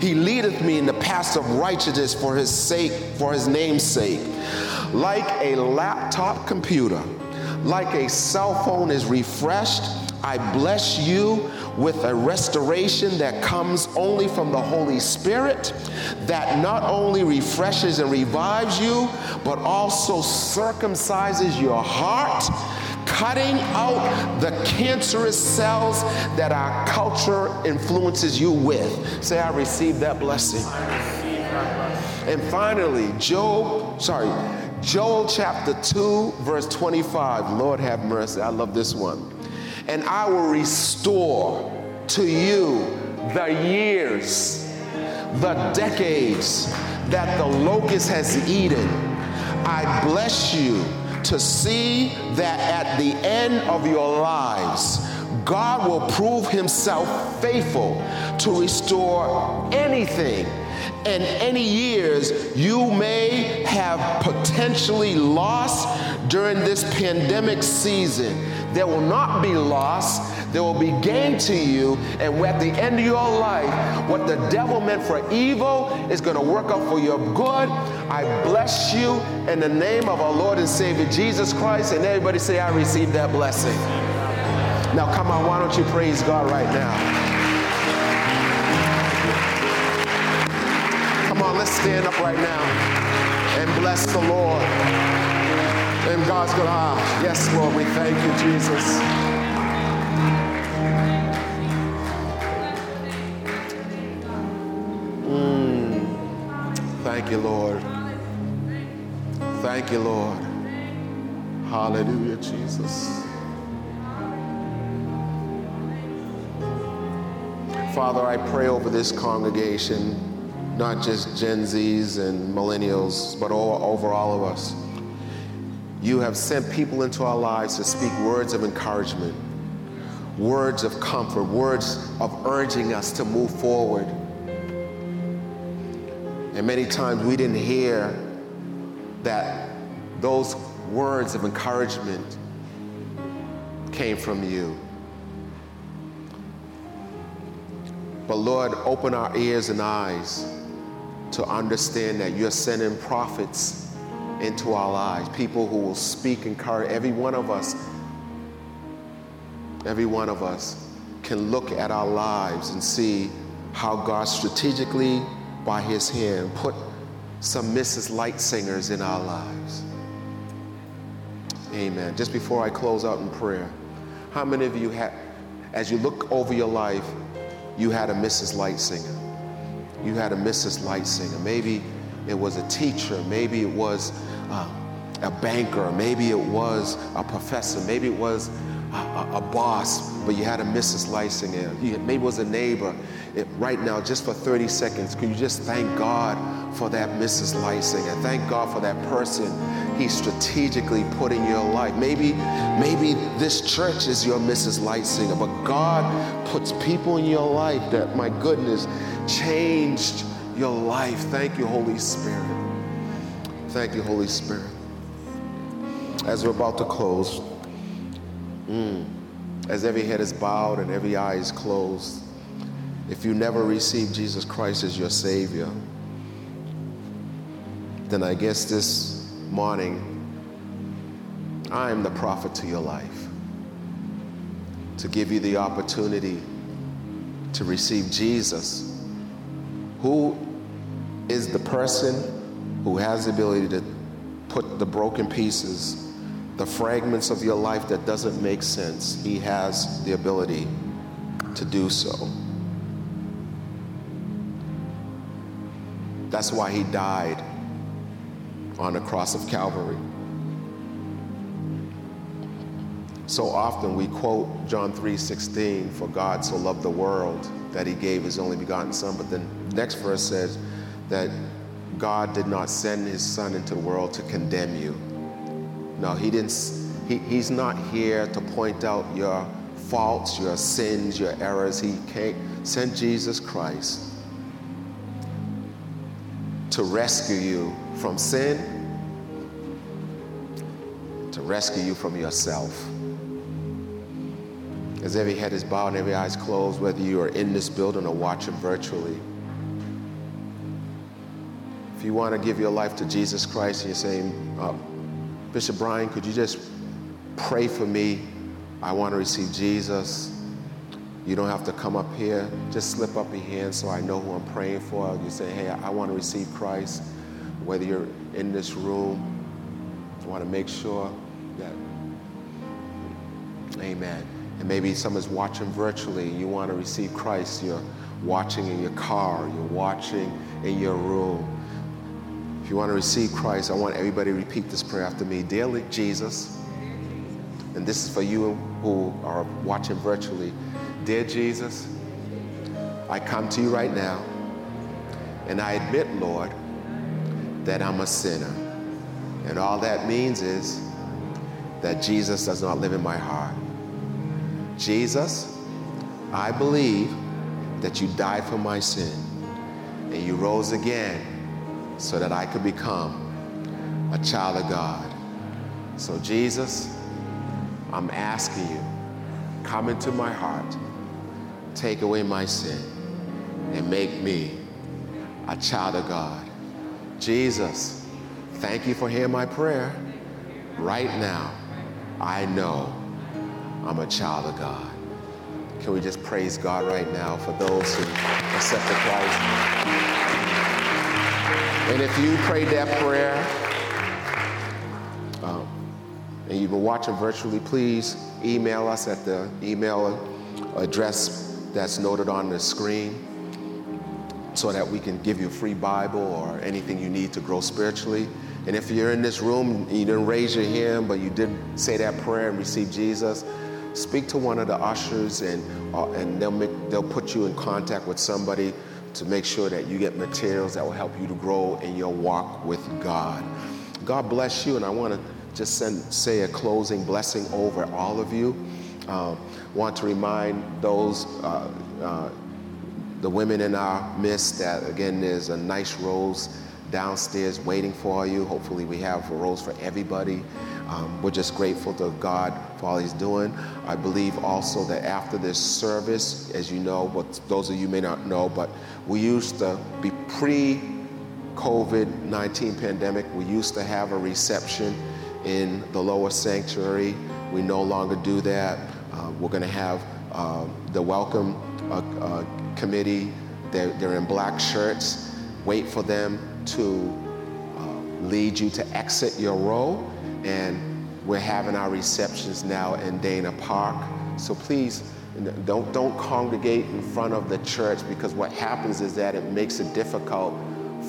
he 0.00 0.12
leadeth 0.12 0.60
me 0.60 0.76
in 0.76 0.86
the 0.86 0.94
paths 0.94 1.34
of 1.34 1.48
righteousness 1.52 2.14
for 2.14 2.36
his 2.36 2.50
sake, 2.50 2.92
for 3.16 3.32
his 3.32 3.48
name's 3.48 3.82
sake. 3.82 4.20
Like 4.92 5.26
a 5.40 5.56
laptop 5.56 6.46
computer, 6.46 7.02
like 7.62 7.94
a 7.94 8.08
cell 8.10 8.62
phone 8.64 8.90
is 8.90 9.06
refreshed, 9.06 10.03
I 10.24 10.38
bless 10.54 10.98
you 10.98 11.50
with 11.76 12.02
a 12.04 12.14
restoration 12.14 13.18
that 13.18 13.42
comes 13.42 13.88
only 13.94 14.26
from 14.26 14.52
the 14.52 14.60
Holy 14.60 14.98
Spirit, 14.98 15.74
that 16.20 16.60
not 16.60 16.82
only 16.82 17.22
refreshes 17.22 17.98
and 17.98 18.10
revives 18.10 18.80
you, 18.80 19.10
but 19.44 19.58
also 19.58 20.22
circumcises 20.22 21.60
your 21.60 21.82
heart, 21.82 22.42
cutting 23.04 23.60
out 23.74 24.40
the 24.40 24.50
cancerous 24.64 25.38
cells 25.38 26.02
that 26.38 26.52
our 26.52 26.86
culture 26.86 27.48
influences 27.66 28.40
you 28.40 28.50
with. 28.50 29.22
Say, 29.22 29.38
I 29.38 29.54
receive 29.54 30.00
that 30.00 30.18
blessing. 30.18 30.64
And 32.26 32.42
finally, 32.44 33.12
Job, 33.18 34.00
sorry, 34.00 34.30
Joel 34.80 35.28
chapter 35.28 35.74
2, 35.82 36.32
verse 36.40 36.66
25. 36.68 37.58
Lord 37.58 37.78
have 37.78 38.06
mercy. 38.06 38.40
I 38.40 38.48
love 38.48 38.72
this 38.72 38.94
one 38.94 39.33
and 39.88 40.02
I 40.04 40.28
will 40.28 40.48
restore 40.48 41.70
to 42.08 42.24
you 42.24 42.78
the 43.34 43.46
years, 43.66 44.64
the 45.40 45.72
decades 45.74 46.70
that 47.08 47.38
the 47.38 47.46
locust 47.46 48.08
has 48.08 48.48
eaten. 48.48 48.88
I 49.66 50.00
bless 50.04 50.54
you 50.54 50.84
to 51.24 51.38
see 51.40 52.14
that 52.34 52.60
at 52.60 52.98
the 52.98 53.12
end 53.26 53.68
of 53.68 53.86
your 53.86 54.20
lives, 54.20 54.98
God 55.44 55.88
will 55.88 56.06
prove 56.10 56.48
himself 56.48 57.40
faithful 57.40 57.96
to 58.38 58.60
restore 58.60 59.68
anything 59.72 60.46
and 61.06 61.22
any 61.22 61.62
years 61.62 62.56
you 62.56 62.90
may 62.90 63.62
have 63.64 64.22
potentially 64.22 65.14
lost 65.14 65.88
during 66.28 66.60
this 66.60 66.84
pandemic 66.94 67.62
season. 67.62 68.34
There 68.74 68.88
will 68.88 69.00
not 69.00 69.40
be 69.40 69.54
loss, 69.54 70.18
there 70.46 70.62
will 70.62 70.78
be 70.78 70.90
gain 71.00 71.38
to 71.38 71.54
you. 71.54 71.94
And 72.18 72.34
at 72.44 72.58
the 72.58 72.70
end 72.70 72.98
of 72.98 73.04
your 73.04 73.14
life, 73.14 74.10
what 74.10 74.26
the 74.26 74.34
devil 74.48 74.80
meant 74.80 75.02
for 75.02 75.22
evil 75.32 75.90
is 76.10 76.20
going 76.20 76.36
to 76.36 76.42
work 76.42 76.66
out 76.66 76.88
for 76.90 76.98
your 76.98 77.18
good. 77.34 77.68
I 78.10 78.24
bless 78.42 78.92
you 78.92 79.20
in 79.48 79.60
the 79.60 79.68
name 79.68 80.08
of 80.08 80.20
our 80.20 80.32
Lord 80.32 80.58
and 80.58 80.68
Savior 80.68 81.08
Jesus 81.08 81.52
Christ. 81.52 81.92
And 81.92 82.04
everybody 82.04 82.40
say, 82.40 82.58
I 82.58 82.74
receive 82.74 83.12
that 83.12 83.30
blessing. 83.30 83.76
Now, 84.96 85.12
come 85.14 85.28
on, 85.28 85.46
why 85.46 85.60
don't 85.60 85.76
you 85.78 85.84
praise 85.92 86.22
God 86.22 86.50
right 86.50 86.72
now? 86.74 86.92
Come 91.28 91.42
on, 91.42 91.56
let's 91.58 91.70
stand 91.70 92.06
up 92.06 92.18
right 92.20 92.36
now 92.36 92.62
and 93.60 93.80
bless 93.80 94.06
the 94.06 94.20
Lord. 94.20 95.33
And 96.06 96.22
God's 96.26 96.52
going 96.52 96.68
ah, 96.68 97.22
yes, 97.22 97.50
Lord, 97.54 97.74
we 97.74 97.84
thank 97.84 98.14
you, 98.14 98.32
Jesus. 98.44 99.00
Mm. 105.26 107.04
Thank 107.04 107.30
you, 107.30 107.38
Lord. 107.38 107.82
Thank 109.62 109.90
you, 109.90 110.00
Lord. 110.00 110.38
Hallelujah, 111.70 112.36
Jesus. 112.36 113.24
Father, 117.94 118.26
I 118.26 118.36
pray 118.50 118.68
over 118.68 118.90
this 118.90 119.10
congregation, 119.10 120.76
not 120.76 121.02
just 121.02 121.34
Gen 121.38 121.62
Zs 121.62 122.18
and 122.18 122.54
millennials, 122.54 123.40
but 123.40 123.50
all, 123.50 123.82
over 123.82 124.08
all 124.12 124.36
of 124.36 124.42
us. 124.42 124.83
You 126.04 126.20
have 126.20 126.36
sent 126.36 126.70
people 126.70 127.02
into 127.02 127.24
our 127.24 127.34
lives 127.34 127.78
to 127.78 127.84
speak 127.84 128.12
words 128.18 128.52
of 128.52 128.62
encouragement, 128.62 129.34
words 130.36 130.84
of 130.84 131.00
comfort, 131.00 131.44
words 131.44 132.10
of 132.20 132.46
urging 132.46 132.92
us 132.92 133.10
to 133.12 133.24
move 133.24 133.50
forward. 133.58 134.04
And 136.52 136.66
many 136.66 136.84
times 136.84 137.24
we 137.24 137.38
didn't 137.38 137.56
hear 137.56 138.14
that 139.22 139.70
those 140.20 140.54
words 140.90 141.34
of 141.34 141.46
encouragement 141.46 142.36
came 143.90 144.18
from 144.18 144.44
you. 144.44 144.78
But 148.28 148.36
Lord, 148.36 148.74
open 148.84 149.14
our 149.14 149.34
ears 149.34 149.70
and 149.70 149.80
eyes 149.80 150.46
to 151.30 151.44
understand 151.44 152.20
that 152.20 152.32
you're 152.32 152.50
sending 152.50 152.94
prophets 152.98 153.93
into 154.40 154.72
our 154.72 154.92
lives, 154.92 155.28
people 155.30 155.66
who 155.66 155.78
will 155.78 155.94
speak 155.94 156.38
and 156.38 156.48
encourage 156.48 156.90
every 156.90 157.12
one 157.12 157.34
of 157.34 157.50
us. 157.50 157.74
Every 159.86 160.06
one 160.06 160.28
of 160.28 160.42
us 160.42 160.88
can 161.22 161.50
look 161.50 161.70
at 161.72 161.90
our 161.90 162.06
lives 162.06 162.70
and 162.70 162.82
see 162.82 163.30
how 163.72 163.96
God 163.96 164.24
strategically, 164.24 165.20
by 165.64 165.80
His 165.80 166.08
hand, 166.08 166.54
put 166.54 166.74
some 167.40 167.74
Mrs. 167.74 168.10
Light 168.10 168.40
singers 168.40 168.90
in 168.90 169.02
our 169.02 169.20
lives. 169.20 169.82
Amen. 171.72 172.16
Just 172.16 172.32
before 172.32 172.64
I 172.64 172.70
close 172.70 173.04
out 173.04 173.18
in 173.18 173.28
prayer, 173.30 173.68
how 174.30 174.44
many 174.44 174.64
of 174.64 174.76
you 174.76 174.90
had, 174.90 175.12
as 175.72 175.90
you 175.90 175.98
look 175.98 176.30
over 176.30 176.54
your 176.54 176.68
life, 176.68 177.04
you 177.76 177.90
had 177.90 178.10
a 178.10 178.14
Mrs. 178.14 178.56
Light 178.56 178.78
singer? 178.78 179.18
You 180.04 180.14
had 180.14 180.32
a 180.32 180.36
Mrs. 180.36 180.84
Light 180.84 181.06
singer. 181.06 181.38
Maybe 181.40 181.82
it 182.28 182.34
was 182.34 182.56
a 182.56 182.68
teacher, 182.68 183.22
maybe 183.28 183.62
it 183.62 183.70
was 183.70 184.12
uh, 184.50 184.68
a 185.22 185.30
banker, 185.30 185.90
maybe 185.92 186.30
it 186.30 186.38
was 186.38 186.96
a 187.14 187.22
professor, 187.22 187.80
maybe 187.86 188.08
it 188.08 188.18
was 188.18 188.48
a, 188.92 188.96
a, 188.96 189.30
a 189.34 189.40
boss, 189.40 190.10
but 190.24 190.36
you 190.36 190.44
had 190.44 190.60
a 190.60 190.64
Mrs. 190.64 191.08
Light 191.08 191.32
singer. 191.32 191.74
You, 191.82 191.98
maybe 191.98 192.22
it 192.22 192.26
was 192.26 192.38
a 192.38 192.44
neighbor. 192.44 192.94
It, 193.34 193.46
right 193.58 193.80
now, 193.80 194.00
just 194.00 194.24
for 194.24 194.32
30 194.32 194.68
seconds, 194.68 195.14
could 195.14 195.28
you 195.28 195.34
just 195.34 195.62
thank 195.62 195.98
God 195.98 196.36
for 196.76 196.88
that 196.90 197.08
Mrs. 197.20 197.60
Light 197.60 197.84
singer? 197.84 198.12
Thank 198.22 198.48
God 198.48 198.72
for 198.72 198.80
that 198.80 198.96
person 199.08 199.50
He 199.98 200.08
strategically 200.08 201.04
put 201.18 201.32
in 201.32 201.44
your 201.46 201.64
life. 201.64 201.94
Maybe, 201.96 202.32
maybe 202.80 203.14
this 203.38 203.60
church 203.60 204.06
is 204.06 204.26
your 204.26 204.38
Mrs. 204.38 204.82
Light 204.82 205.06
singer, 205.06 205.36
but 205.36 205.64
God 205.64 206.46
puts 206.48 206.72
people 206.84 207.16
in 207.16 207.24
your 207.24 207.50
life 207.50 207.90
that, 207.90 208.16
my 208.16 208.28
goodness, 208.28 208.86
changed 209.26 210.24
your 210.56 210.70
life. 210.70 211.18
Thank 211.18 211.58
you, 211.58 211.66
Holy 211.66 211.98
Spirit. 211.98 212.44
Thank 213.68 213.94
you, 213.94 214.02
Holy 214.02 214.28
Spirit. 214.28 214.70
As 216.26 216.44
we're 216.44 216.50
about 216.50 216.78
to 216.78 216.84
close, 216.84 217.40
mm, 218.68 219.04
as 219.68 219.84
every 219.84 220.04
head 220.04 220.20
is 220.20 220.32
bowed 220.32 220.78
and 220.78 220.90
every 220.90 221.16
eye 221.16 221.34
is 221.34 221.50
closed, 221.50 222.22
if 223.10 223.24
you 223.24 223.34
never 223.34 223.64
received 223.64 224.14
Jesus 224.14 224.44
Christ 224.44 224.84
as 224.84 224.98
your 224.98 225.10
Savior, 225.10 225.68
then 228.08 228.22
I 228.22 228.34
guess 228.34 228.64
this 228.64 229.32
morning 229.50 230.10
I 231.70 231.90
am 231.90 232.02
the 232.02 232.10
prophet 232.10 232.54
to 232.56 232.66
your 232.66 232.80
life 232.80 233.26
to 234.98 235.08
give 235.08 235.32
you 235.32 235.40
the 235.40 235.56
opportunity 235.56 236.40
to 237.54 237.64
receive 237.64 238.10
Jesus 238.10 238.94
who 240.04 240.36
is 241.28 241.48
the 241.52 241.58
person 241.58 242.82
who 242.84 242.96
has 242.98 243.26
the 243.26 243.32
ability 243.32 243.68
to 243.68 243.82
put 244.48 244.78
the 244.78 244.86
broken 244.86 245.28
pieces, 245.28 246.12
the 246.56 246.66
fragments 246.66 247.30
of 247.30 247.42
your 247.42 247.56
life 247.56 247.88
that 247.88 248.04
doesn't 248.06 248.40
make 248.42 248.62
sense. 248.62 249.22
He 249.24 249.38
has 249.40 250.04
the 250.04 250.12
ability 250.12 250.68
to 251.54 251.64
do 251.64 251.88
so. 251.88 252.28
That's 256.30 256.52
why 256.52 256.70
he 256.70 256.82
died 256.84 257.42
on 258.78 258.94
the 258.94 259.00
cross 259.00 259.34
of 259.34 259.48
Calvary. 259.48 259.96
So 263.26 263.48
often 263.48 263.96
we 263.96 264.08
quote 264.08 264.48
John 264.68 264.92
3:16, 264.92 265.90
for 265.90 266.08
God 266.08 266.44
so 266.44 266.56
loved 266.56 266.82
the 266.82 266.90
world 266.90 267.48
that 267.72 267.86
he 267.86 267.94
gave 267.94 268.22
his 268.22 268.38
only 268.38 268.56
begotten 268.56 268.92
son, 268.92 269.16
but 269.16 269.30
then 269.30 269.48
next 269.74 269.94
verse 269.94 270.22
says 270.22 270.58
that 271.08 271.30
God 271.98 272.32
did 272.34 272.46
not 272.46 272.70
send 272.70 273.06
his 273.06 273.22
son 273.22 273.54
into 273.54 273.74
the 273.74 273.80
world 273.80 274.12
to 274.14 274.22
condemn 274.22 274.76
you. 274.76 274.92
No, 276.00 276.14
he 276.14 276.30
didn't 276.30 276.52
he, 277.08 277.18
he's 277.18 277.50
not 277.50 277.76
here 277.88 278.26
to 278.28 278.40
point 278.40 278.82
out 278.84 279.04
your 279.14 279.46
faults, 279.88 280.38
your 280.40 280.56
sins, 280.56 281.20
your 281.20 281.34
errors. 281.40 281.80
He 281.80 281.98
came, 282.08 282.64
sent 282.64 282.96
Jesus 282.96 283.38
Christ 283.38 284.10
to 286.70 286.82
rescue 286.82 287.36
you 287.36 287.76
from 287.98 288.18
sin, 288.18 288.58
to 291.30 291.40
rescue 291.42 291.82
you 291.82 291.94
from 291.94 292.18
yourself. 292.18 292.88
As 295.02 295.16
every 295.16 295.34
head 295.34 295.52
is 295.52 295.62
bowed 295.62 295.88
and 295.88 295.98
every 295.98 296.14
eye 296.14 296.26
is 296.26 296.34
closed, 296.34 296.80
whether 296.80 297.00
you 297.00 297.20
are 297.20 297.28
in 297.28 297.52
this 297.52 297.68
building 297.68 298.06
or 298.06 298.14
watching 298.14 298.54
virtually, 298.54 299.18
you 302.04 302.12
want 302.14 302.34
to 302.34 302.38
give 302.44 302.60
your 302.60 302.70
life 302.70 302.94
to 302.96 303.04
Jesus 303.08 303.46
Christ 303.46 303.82
and 303.82 303.88
you're 303.88 303.94
saying, 303.94 304.58
uh, 304.60 304.72
Bishop 305.52 305.78
Brian, 305.78 306.08
could 306.08 306.26
you 306.26 306.32
just 306.32 306.58
pray 307.36 307.68
for 307.68 307.86
me? 307.86 308.20
I 308.82 308.92
want 308.92 309.12
to 309.12 309.16
receive 309.16 309.52
Jesus. 309.52 310.30
You 311.26 311.36
don't 311.36 311.48
have 311.48 311.64
to 311.64 311.72
come 311.72 311.96
up 311.96 312.12
here. 312.16 312.48
Just 312.70 312.90
slip 312.90 313.16
up 313.16 313.32
your 313.32 313.42
hand 313.42 313.74
so 313.74 313.88
I 313.88 314.00
know 314.00 314.20
who 314.20 314.32
I'm 314.32 314.44
praying 314.52 314.80
for. 314.80 315.18
You 315.24 315.30
say, 315.30 315.50
hey, 315.50 315.70
I 315.70 315.88
want 315.88 316.10
to 316.10 316.14
receive 316.14 316.46
Christ. 316.54 317.02
Whether 317.64 317.84
you're 317.84 318.06
in 318.34 318.52
this 318.52 318.72
room, 318.72 319.46
I 320.22 320.26
want 320.26 320.44
to 320.44 320.50
make 320.50 320.68
sure 320.68 321.10
that, 321.58 321.72
amen. 323.80 324.26
And 324.58 324.68
maybe 324.68 324.94
someone's 324.94 325.28
watching 325.28 325.66
virtually. 325.72 326.28
You 326.28 326.46
want 326.46 326.70
to 326.70 326.76
receive 326.76 327.14
Christ. 327.14 327.62
You're 327.62 327.82
watching 328.22 328.66
in 328.66 328.82
your 328.82 328.92
car. 328.92 329.48
You're 329.48 329.62
watching 329.64 330.30
in 330.62 330.78
your 330.78 330.94
room. 330.94 331.53
If 332.64 332.70
you 332.70 332.76
want 332.76 332.88
to 332.88 332.94
receive 332.94 333.30
Christ, 333.34 333.70
I 333.70 333.74
want 333.74 333.94
everybody 333.94 334.30
to 334.30 334.36
repeat 334.38 334.70
this 334.70 334.82
prayer 334.82 335.04
after 335.04 335.26
me. 335.26 335.42
Dearly, 335.42 335.84
Jesus, 335.90 336.58
and 337.74 337.84
this 337.86 338.06
is 338.06 338.14
for 338.14 338.22
you 338.22 338.54
who 338.80 339.12
are 339.22 339.42
watching 339.64 339.96
virtually. 339.96 340.50
Dear 341.04 341.24
Jesus, 341.24 341.86
I 343.10 343.20
come 343.20 343.50
to 343.50 343.60
you 343.60 343.68
right 343.68 343.94
now, 343.94 344.24
and 345.46 345.60
I 345.60 345.72
admit, 345.72 346.08
Lord, 346.14 346.50
that 347.66 347.82
I'm 347.82 348.00
a 348.00 348.06
sinner. 348.06 348.54
And 349.44 349.58
all 349.58 349.78
that 349.80 350.08
means 350.08 350.40
is 350.40 350.80
that 351.82 352.02
Jesus 352.02 352.46
does 352.46 352.62
not 352.62 352.78
live 352.78 352.94
in 352.94 353.02
my 353.02 353.18
heart. 353.18 353.54
Jesus, 354.78 355.54
I 356.32 356.50
believe 356.50 357.14
that 357.82 358.00
you 358.00 358.08
died 358.16 358.44
for 358.44 358.56
my 358.56 358.80
sin 358.80 359.12
and 360.10 360.22
you 360.22 360.34
rose 360.34 360.72
again 360.72 361.33
so 361.98 362.18
that 362.18 362.32
I 362.32 362.46
could 362.46 362.62
become 362.62 364.10
a 364.12 364.18
child 364.24 364.62
of 364.62 364.68
God. 364.68 365.10
So, 365.96 366.18
Jesus, 366.18 366.96
I'm 367.92 368.10
asking 368.10 368.68
you, 368.68 368.84
come 369.62 369.88
into 369.88 370.10
my 370.12 370.32
heart, 370.32 370.76
take 371.74 372.02
away 372.02 372.22
my 372.22 372.44
sin, 372.44 372.78
and 373.72 373.88
make 373.88 374.22
me 374.22 374.58
a 375.48 375.56
child 375.56 375.94
of 375.94 376.08
God. 376.08 376.48
Jesus, 377.20 378.06
thank 378.54 378.86
you 378.86 378.94
for 378.94 379.08
hearing 379.08 379.32
my 379.32 379.46
prayer. 379.46 379.94
Right 380.78 381.10
now, 381.20 381.54
I 382.20 382.46
know 382.46 382.92
I'm 383.84 384.00
a 384.00 384.06
child 384.06 384.46
of 384.46 384.58
God. 384.58 384.90
Can 385.80 385.92
we 385.92 386.00
just 386.00 386.22
praise 386.22 386.56
God 386.56 386.86
right 386.86 387.10
now 387.12 387.36
for 387.36 387.52
those 387.52 387.94
who 387.94 388.02
accepted 388.56 388.96
Christ? 388.96 390.53
And 391.86 392.00
if 392.00 392.18
you 392.18 392.34
prayed 392.38 392.68
that 392.68 392.88
prayer 392.98 393.36
um, 395.42 395.68
and 396.48 396.58
you've 396.58 396.70
been 396.70 396.82
watching 396.82 397.14
virtually, 397.16 397.60
please 397.60 398.16
email 398.42 398.88
us 398.88 399.06
at 399.06 399.22
the 399.26 399.50
email 399.62 400.18
address 400.76 401.68
that's 401.74 401.98
noted 401.98 402.30
on 402.30 402.48
the 402.48 402.58
screen 402.58 403.22
so 404.54 404.72
that 404.72 404.88
we 404.88 404.98
can 404.98 405.20
give 405.22 405.38
you 405.38 405.48
a 405.48 405.50
free 405.50 405.74
Bible 405.74 406.22
or 406.22 406.58
anything 406.60 406.98
you 406.98 407.10
need 407.10 407.34
to 407.34 407.40
grow 407.40 407.60
spiritually. 407.60 408.28
And 408.66 408.74
if 408.74 408.90
you're 408.90 409.12
in 409.12 409.20
this 409.20 409.42
room, 409.42 409.86
you 409.90 410.06
didn't 410.06 410.24
raise 410.24 410.56
your 410.56 410.64
hand, 410.64 411.06
but 411.06 411.18
you 411.18 411.28
did 411.28 411.50
say 411.78 411.98
that 411.98 412.16
prayer 412.22 412.48
and 412.48 412.58
receive 412.58 412.90
Jesus, 412.90 413.44
speak 413.92 414.26
to 414.28 414.38
one 414.38 414.58
of 414.58 414.68
the 414.68 414.76
ushers 414.76 415.42
and, 415.42 415.62
uh, 415.94 416.10
and 416.12 416.40
they'll, 416.40 416.50
make, 416.50 416.70
they'll 416.88 417.02
put 417.02 417.34
you 417.34 417.44
in 417.44 417.54
contact 417.54 418.06
with 418.06 418.18
somebody 418.18 418.72
to 419.14 419.24
make 419.24 419.44
sure 419.44 419.68
that 419.68 419.86
you 419.86 419.98
get 419.98 420.16
materials 420.16 420.74
that 420.74 420.84
will 420.84 420.92
help 420.92 421.12
you 421.20 421.26
to 421.26 421.34
grow 421.34 421.78
in 421.82 421.96
your 421.96 422.12
walk 422.12 422.64
with 422.64 422.80
God. 423.02 423.44
God 424.04 424.28
bless 424.28 424.66
you, 424.66 424.76
and 424.76 424.84
I 424.84 424.90
want 424.90 425.14
to 425.14 425.20
just 425.54 425.78
send, 425.78 426.02
say 426.12 426.40
a 426.40 426.48
closing 426.48 427.04
blessing 427.04 427.46
over 427.52 427.84
all 427.92 428.20
of 428.20 428.32
you. 428.32 428.54
Uh, 429.08 429.36
want 429.74 429.96
to 429.96 430.06
remind 430.06 430.62
those, 430.82 431.26
uh, 431.42 431.70
uh, 432.02 432.30
the 433.20 433.30
women 433.30 433.60
in 433.60 433.74
our 433.74 434.18
midst, 434.18 434.58
that 434.58 434.88
again, 434.88 435.20
there's 435.20 435.48
a 435.48 435.56
nice 435.56 435.98
rose 436.00 436.48
downstairs 436.94 437.58
waiting 437.58 437.92
for 437.92 438.24
you. 438.24 438.44
Hopefully, 438.44 438.84
we 438.84 438.98
have 439.00 439.28
roles 439.28 439.60
for 439.60 439.74
everybody. 439.80 440.40
Um, 440.86 441.20
we're 441.22 441.32
just 441.32 441.56
grateful 441.56 441.92
to 441.94 442.10
God 442.20 442.56
for 442.78 442.86
all 442.86 442.98
He's 442.98 443.12
doing. 443.12 443.52
I 443.84 443.96
believe 443.96 444.38
also 444.44 444.84
that 444.84 445.02
after 445.02 445.36
this 445.36 445.58
service, 445.58 446.52
as 446.52 446.70
you 446.70 446.78
know, 446.78 447.08
but 447.08 447.40
those 447.48 447.68
of 447.68 447.74
you 447.74 447.88
may 447.88 448.00
not 448.00 448.26
know, 448.28 448.48
but 448.48 448.70
we 449.08 449.18
used 449.18 449.58
to 449.58 449.76
be 450.00 450.12
pre 450.28 450.80
COVID 451.56 452.22
19 452.22 452.76
pandemic, 452.76 453.26
we 453.34 453.44
used 453.44 453.74
to 453.74 453.82
have 453.82 454.12
a 454.12 454.16
reception 454.16 454.94
in 455.44 455.82
the 455.90 456.00
lower 456.00 456.30
sanctuary. 456.30 457.16
We 457.52 457.60
no 457.60 457.82
longer 457.82 458.14
do 458.14 458.40
that. 458.42 458.78
Uh, 459.12 459.32
we're 459.40 459.48
going 459.48 459.62
to 459.62 459.76
have 459.84 460.00
uh, 460.30 460.64
the 460.92 461.02
welcome 461.02 461.56
uh, 461.90 462.02
uh, 462.20 462.44
committee. 462.76 463.32
They're, 463.72 463.92
they're, 463.94 464.14
in 464.14 464.26
black 464.26 464.60
shirts. 464.60 465.34
Wait 465.64 465.88
for 465.88 466.04
them 466.04 466.53
to 466.66 467.12
uh, 467.76 468.00
lead 468.22 468.58
you 468.58 468.70
to 468.70 468.86
exit 468.96 469.38
your 469.38 469.56
row. 469.56 470.10
And 470.44 470.78
we're 471.26 471.38
having 471.38 471.74
our 471.74 471.90
receptions 471.90 472.64
now 472.64 472.94
in 472.94 473.18
Dana 473.18 473.52
Park. 473.52 473.96
So 474.38 474.54
please 474.54 475.02
don't, 475.64 475.90
don't 475.92 476.16
congregate 476.18 476.84
in 476.86 477.02
front 477.02 477.34
of 477.34 477.48
the 477.48 477.58
church 477.58 477.98
because 478.08 478.34
what 478.34 478.52
happens 478.52 479.00
is 479.00 479.14
that 479.14 479.34
it 479.34 479.44
makes 479.44 479.80
it 479.80 479.92
difficult 479.94 480.54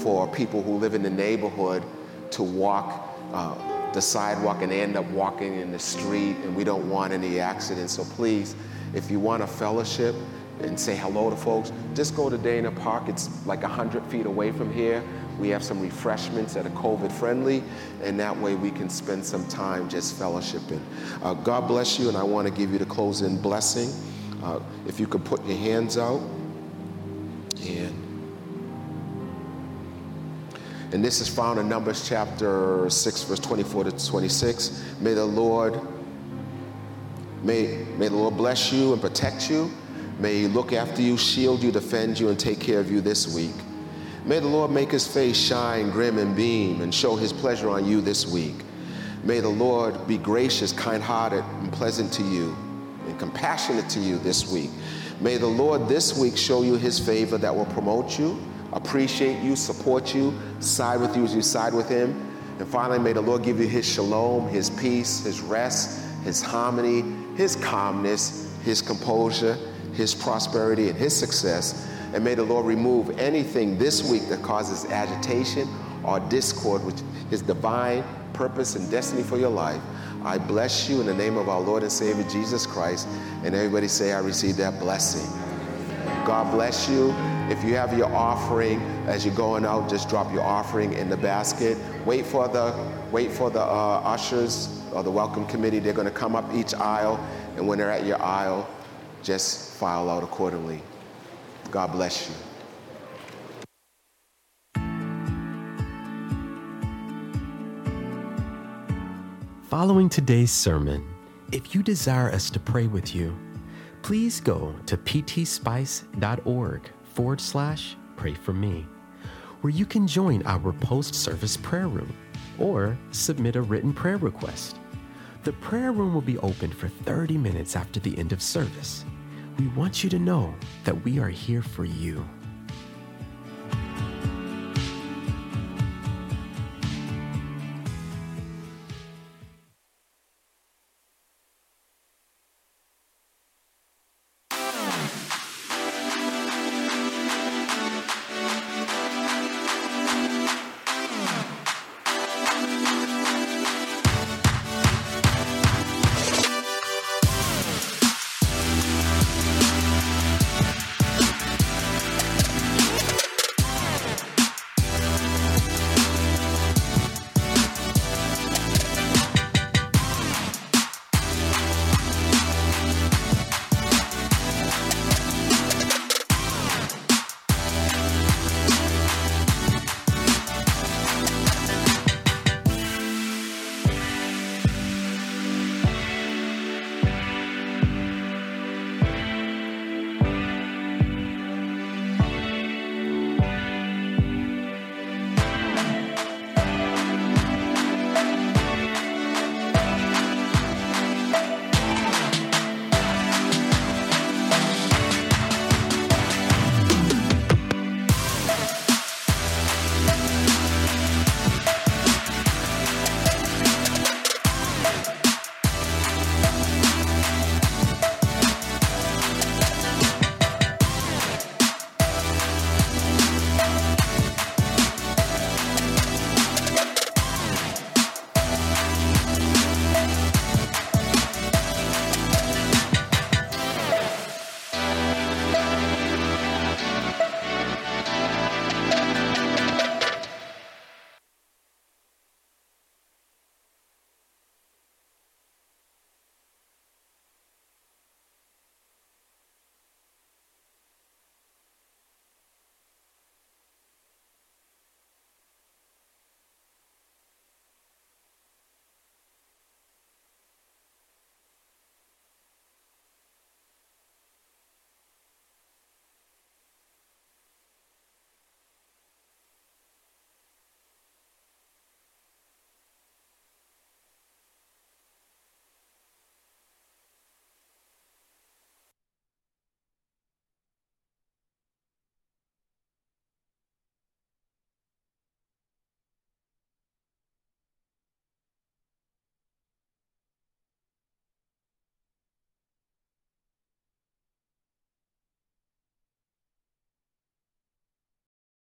for 0.01 0.28
people 0.28 0.62
who 0.62 0.78
live 0.78 0.93
in 0.93 1.03
the 1.03 1.10
neighborhood 1.10 1.84
to 2.32 2.43
walk 2.43 3.08
uh, 3.34 3.91
the 3.93 4.01
sidewalk 4.01 4.62
and 4.62 4.72
end 4.72 4.97
up 4.97 5.06
walking 5.12 5.60
in 5.60 5.72
the 5.72 5.80
street, 5.80 6.36
and 6.43 6.56
we 6.56 6.64
don't 6.64 6.89
want 6.89 7.14
any 7.14 7.39
accidents. 7.39 7.93
So 7.93 8.03
please, 8.03 8.56
if 8.93 9.10
you 9.10 9.20
want 9.20 9.41
a 9.41 9.47
fellowship 9.47 10.16
and 10.62 10.80
say 10.80 10.95
hello 10.95 11.30
to 11.30 11.36
folks, 11.36 11.72
just 11.93 12.16
go 12.16 12.30
to 12.30 12.38
Dana 12.38 12.72
Park. 12.72 13.08
It's 13.08 13.30
like 13.45 13.62
100 13.62 14.03
feet 14.08 14.26
away 14.26 14.51
from 14.51 14.72
here. 14.74 15.03
We 15.39 15.49
have 15.49 15.63
some 15.63 15.81
refreshments 15.81 16.53
that 16.53 16.65
are 16.65 16.69
COVID 16.71 17.11
friendly, 17.11 17.63
and 18.01 18.19
that 18.19 18.38
way 18.38 18.55
we 18.55 18.71
can 18.71 18.89
spend 18.89 19.25
some 19.25 19.45
time 19.47 19.89
just 19.89 20.19
fellowshipping. 20.19 20.79
Uh, 21.21 21.33
God 21.33 21.67
bless 21.67 21.99
you, 21.99 22.07
and 22.07 22.17
I 22.17 22.23
want 22.23 22.47
to 22.47 22.53
give 22.53 22.71
you 22.71 22.77
the 22.77 22.86
closing 22.86 23.38
blessing. 23.38 23.89
Uh, 24.43 24.59
if 24.86 24.99
you 24.99 25.07
could 25.07 25.25
put 25.25 25.43
your 25.45 25.57
hands 25.57 25.97
out. 25.97 26.21
And, 27.67 28.01
and 30.91 31.03
this 31.03 31.19
is 31.19 31.27
found 31.27 31.59
in 31.59 31.67
Numbers 31.67 32.07
chapter 32.07 32.89
6, 32.89 33.23
verse 33.23 33.39
24 33.39 33.86
to 33.86 34.07
26. 34.07 34.97
May 35.01 35.13
the 35.13 35.25
Lord, 35.25 35.79
may, 37.43 37.86
may 37.97 38.07
the 38.07 38.15
Lord 38.15 38.38
bless 38.38 38.71
you 38.71 38.93
and 38.93 39.01
protect 39.01 39.49
you. 39.49 39.71
May 40.19 40.41
he 40.41 40.47
look 40.47 40.71
after 40.71 41.01
you, 41.01 41.17
shield 41.17 41.63
you, 41.63 41.71
defend 41.71 42.19
you, 42.19 42.29
and 42.29 42.39
take 42.39 42.59
care 42.59 42.79
of 42.79 42.89
you 42.89 43.01
this 43.01 43.33
week. 43.33 43.55
May 44.26 44.39
the 44.39 44.47
Lord 44.47 44.71
make 44.71 44.89
his 44.89 45.05
face 45.05 45.38
shine, 45.38 45.91
grim, 45.91 46.17
and 46.17 46.36
beam, 46.36 46.82
and 46.82 46.91
show 46.93 47.15
his 47.15 47.32
pleasure 47.32 47.69
on 47.69 47.86
you 47.86 48.01
this 48.01 48.26
week. 48.26 48.55
May 49.23 49.39
the 49.39 49.49
Lord 49.49 50.07
be 50.07 50.17
gracious, 50.17 50.71
kind 50.71 51.03
hearted, 51.03 51.43
and 51.61 51.71
pleasant 51.71 52.11
to 52.13 52.23
you 52.23 52.55
and 53.05 53.19
compassionate 53.19 53.88
to 53.89 53.99
you 53.99 54.17
this 54.17 54.51
week. 54.51 54.71
May 55.21 55.38
the 55.38 55.45
Lord 55.45 55.88
this 55.88 56.17
week 56.17 56.38
show 56.38 56.63
you 56.63 56.76
his 56.76 56.99
favor 56.99 57.38
that 57.38 57.55
will 57.55 57.67
promote 57.67 58.17
you, 58.17 58.41
appreciate 58.73 59.43
you, 59.43 59.55
support 59.55 60.15
you, 60.15 60.34
side 60.59 60.99
with 60.99 61.15
you 61.15 61.23
as 61.23 61.36
you 61.36 61.43
side 61.43 61.76
with 61.76 61.88
him. 61.88 62.32
And 62.57 62.67
finally, 62.67 62.97
may 62.97 63.13
the 63.13 63.21
Lord 63.21 63.43
give 63.43 63.59
you 63.59 63.67
his 63.67 63.88
shalom, 63.88 64.47
his 64.49 64.71
peace, 64.71 65.23
his 65.23 65.39
rest, 65.39 66.03
his 66.23 66.41
harmony, 66.41 67.03
his 67.38 67.55
calmness, 67.57 68.51
his 68.63 68.82
composure, 68.82 69.55
his 69.93 70.15
prosperity, 70.15 70.89
and 70.89 70.97
his 70.97 71.15
success. 71.15 71.88
And 72.16 72.24
may 72.24 72.34
the 72.34 72.43
Lord 72.43 72.66
remove 72.66 73.20
anything 73.20 73.78
this 73.78 74.09
week 74.09 74.30
that 74.30 74.41
causes 74.41 74.89
agitation 74.89 75.68
or 76.01 76.22
discord, 76.22 76.82
which 76.86 77.01
is 77.30 77.41
divine 77.41 78.05
purpose 78.32 78.78
and 78.78 78.89
destiny 78.89 79.22
for 79.22 79.38
your 79.38 79.49
life. 79.49 79.82
I 80.24 80.38
bless 80.38 80.89
you 80.89 81.01
in 81.01 81.07
the 81.07 81.13
name 81.13 81.36
of 81.36 81.49
our 81.49 81.59
Lord 81.59 81.84
and 81.84 81.91
Savior 81.91 82.24
Jesus 82.30 82.66
Christ. 82.66 83.05
And 83.43 83.53
everybody 83.53 83.89
say, 83.89 84.13
I 84.13 84.20
receive 84.20 84.55
that 84.57 84.80
blessing. 84.80 85.30
God 86.26 86.51
bless 86.53 86.89
you. 86.89 87.11
If 87.49 87.66
you 87.66 87.76
have 87.76 87.95
your 87.97 88.11
offering 88.13 88.80
as 89.07 89.26
you're 89.26 89.36
going 89.36 89.66
out, 89.66 89.89
just 89.89 90.07
drop 90.07 90.32
your 90.32 90.43
offering 90.43 90.93
in 90.93 91.09
the 91.09 91.18
basket. 91.18 91.78
Wait 92.05 92.26
for 92.26 92.47
the 92.47 92.74
wait 93.11 93.30
for 93.30 93.49
the 93.49 93.61
uh, 93.61 94.01
ushers 94.05 94.82
or 94.93 95.03
the 95.03 95.11
welcome 95.11 95.45
committee. 95.47 95.80
They're 95.80 95.91
going 95.91 96.07
to 96.07 96.13
come 96.13 96.34
up 96.34 96.45
each 96.53 96.74
aisle, 96.76 97.20
and 97.57 97.68
when 97.68 97.78
they're 97.78 97.91
at 97.91 98.05
your 98.05 98.22
aisle, 98.22 98.70
just 99.22 99.72
file 99.74 100.09
out 100.09 100.24
accordingly. 100.24 100.82
God 101.76 101.91
bless 101.91 102.30
you. 102.30 102.36
Following 109.67 110.07
today's 110.07 110.51
sermon, 110.51 111.05
if 111.51 111.76
you 111.76 111.84
desire 111.84 112.32
us 112.32 112.49
to 112.51 112.61
pray 112.61 112.88
with 112.88 113.13
you, 113.13 113.38
please 114.03 114.39
go 114.39 114.73
to 114.86 114.95
ptspice.org 114.95 116.89
forward 117.13 117.41
slash 117.41 117.97
pray 118.15 118.34
for 118.36 118.53
me, 118.53 118.86
where 119.59 119.73
you 119.73 119.86
can 119.86 120.07
join 120.07 120.43
our 120.45 120.71
post 120.71 121.13
service 121.13 121.57
prayer 121.57 121.89
room 121.89 122.15
or 122.57 122.97
submit 123.11 123.57
a 123.57 123.61
written 123.61 123.91
prayer 123.91 124.15
request. 124.15 124.78
The 125.43 125.51
prayer 125.51 125.91
room 125.91 126.13
will 126.13 126.21
be 126.21 126.38
open 126.38 126.71
for 126.71 126.88
30 126.88 127.38
minutes 127.38 127.76
after 127.76 127.99
the 127.99 128.17
end 128.17 128.32
of 128.32 128.41
service. 128.41 129.03
We 129.58 129.68
want 129.70 130.03
you 130.03 130.10
to 130.10 130.20
know 130.20 130.53
that 130.84 131.06
we 131.06 131.18
are 131.20 131.30
here 131.30 131.62
for 131.62 131.86
you. 131.86 132.26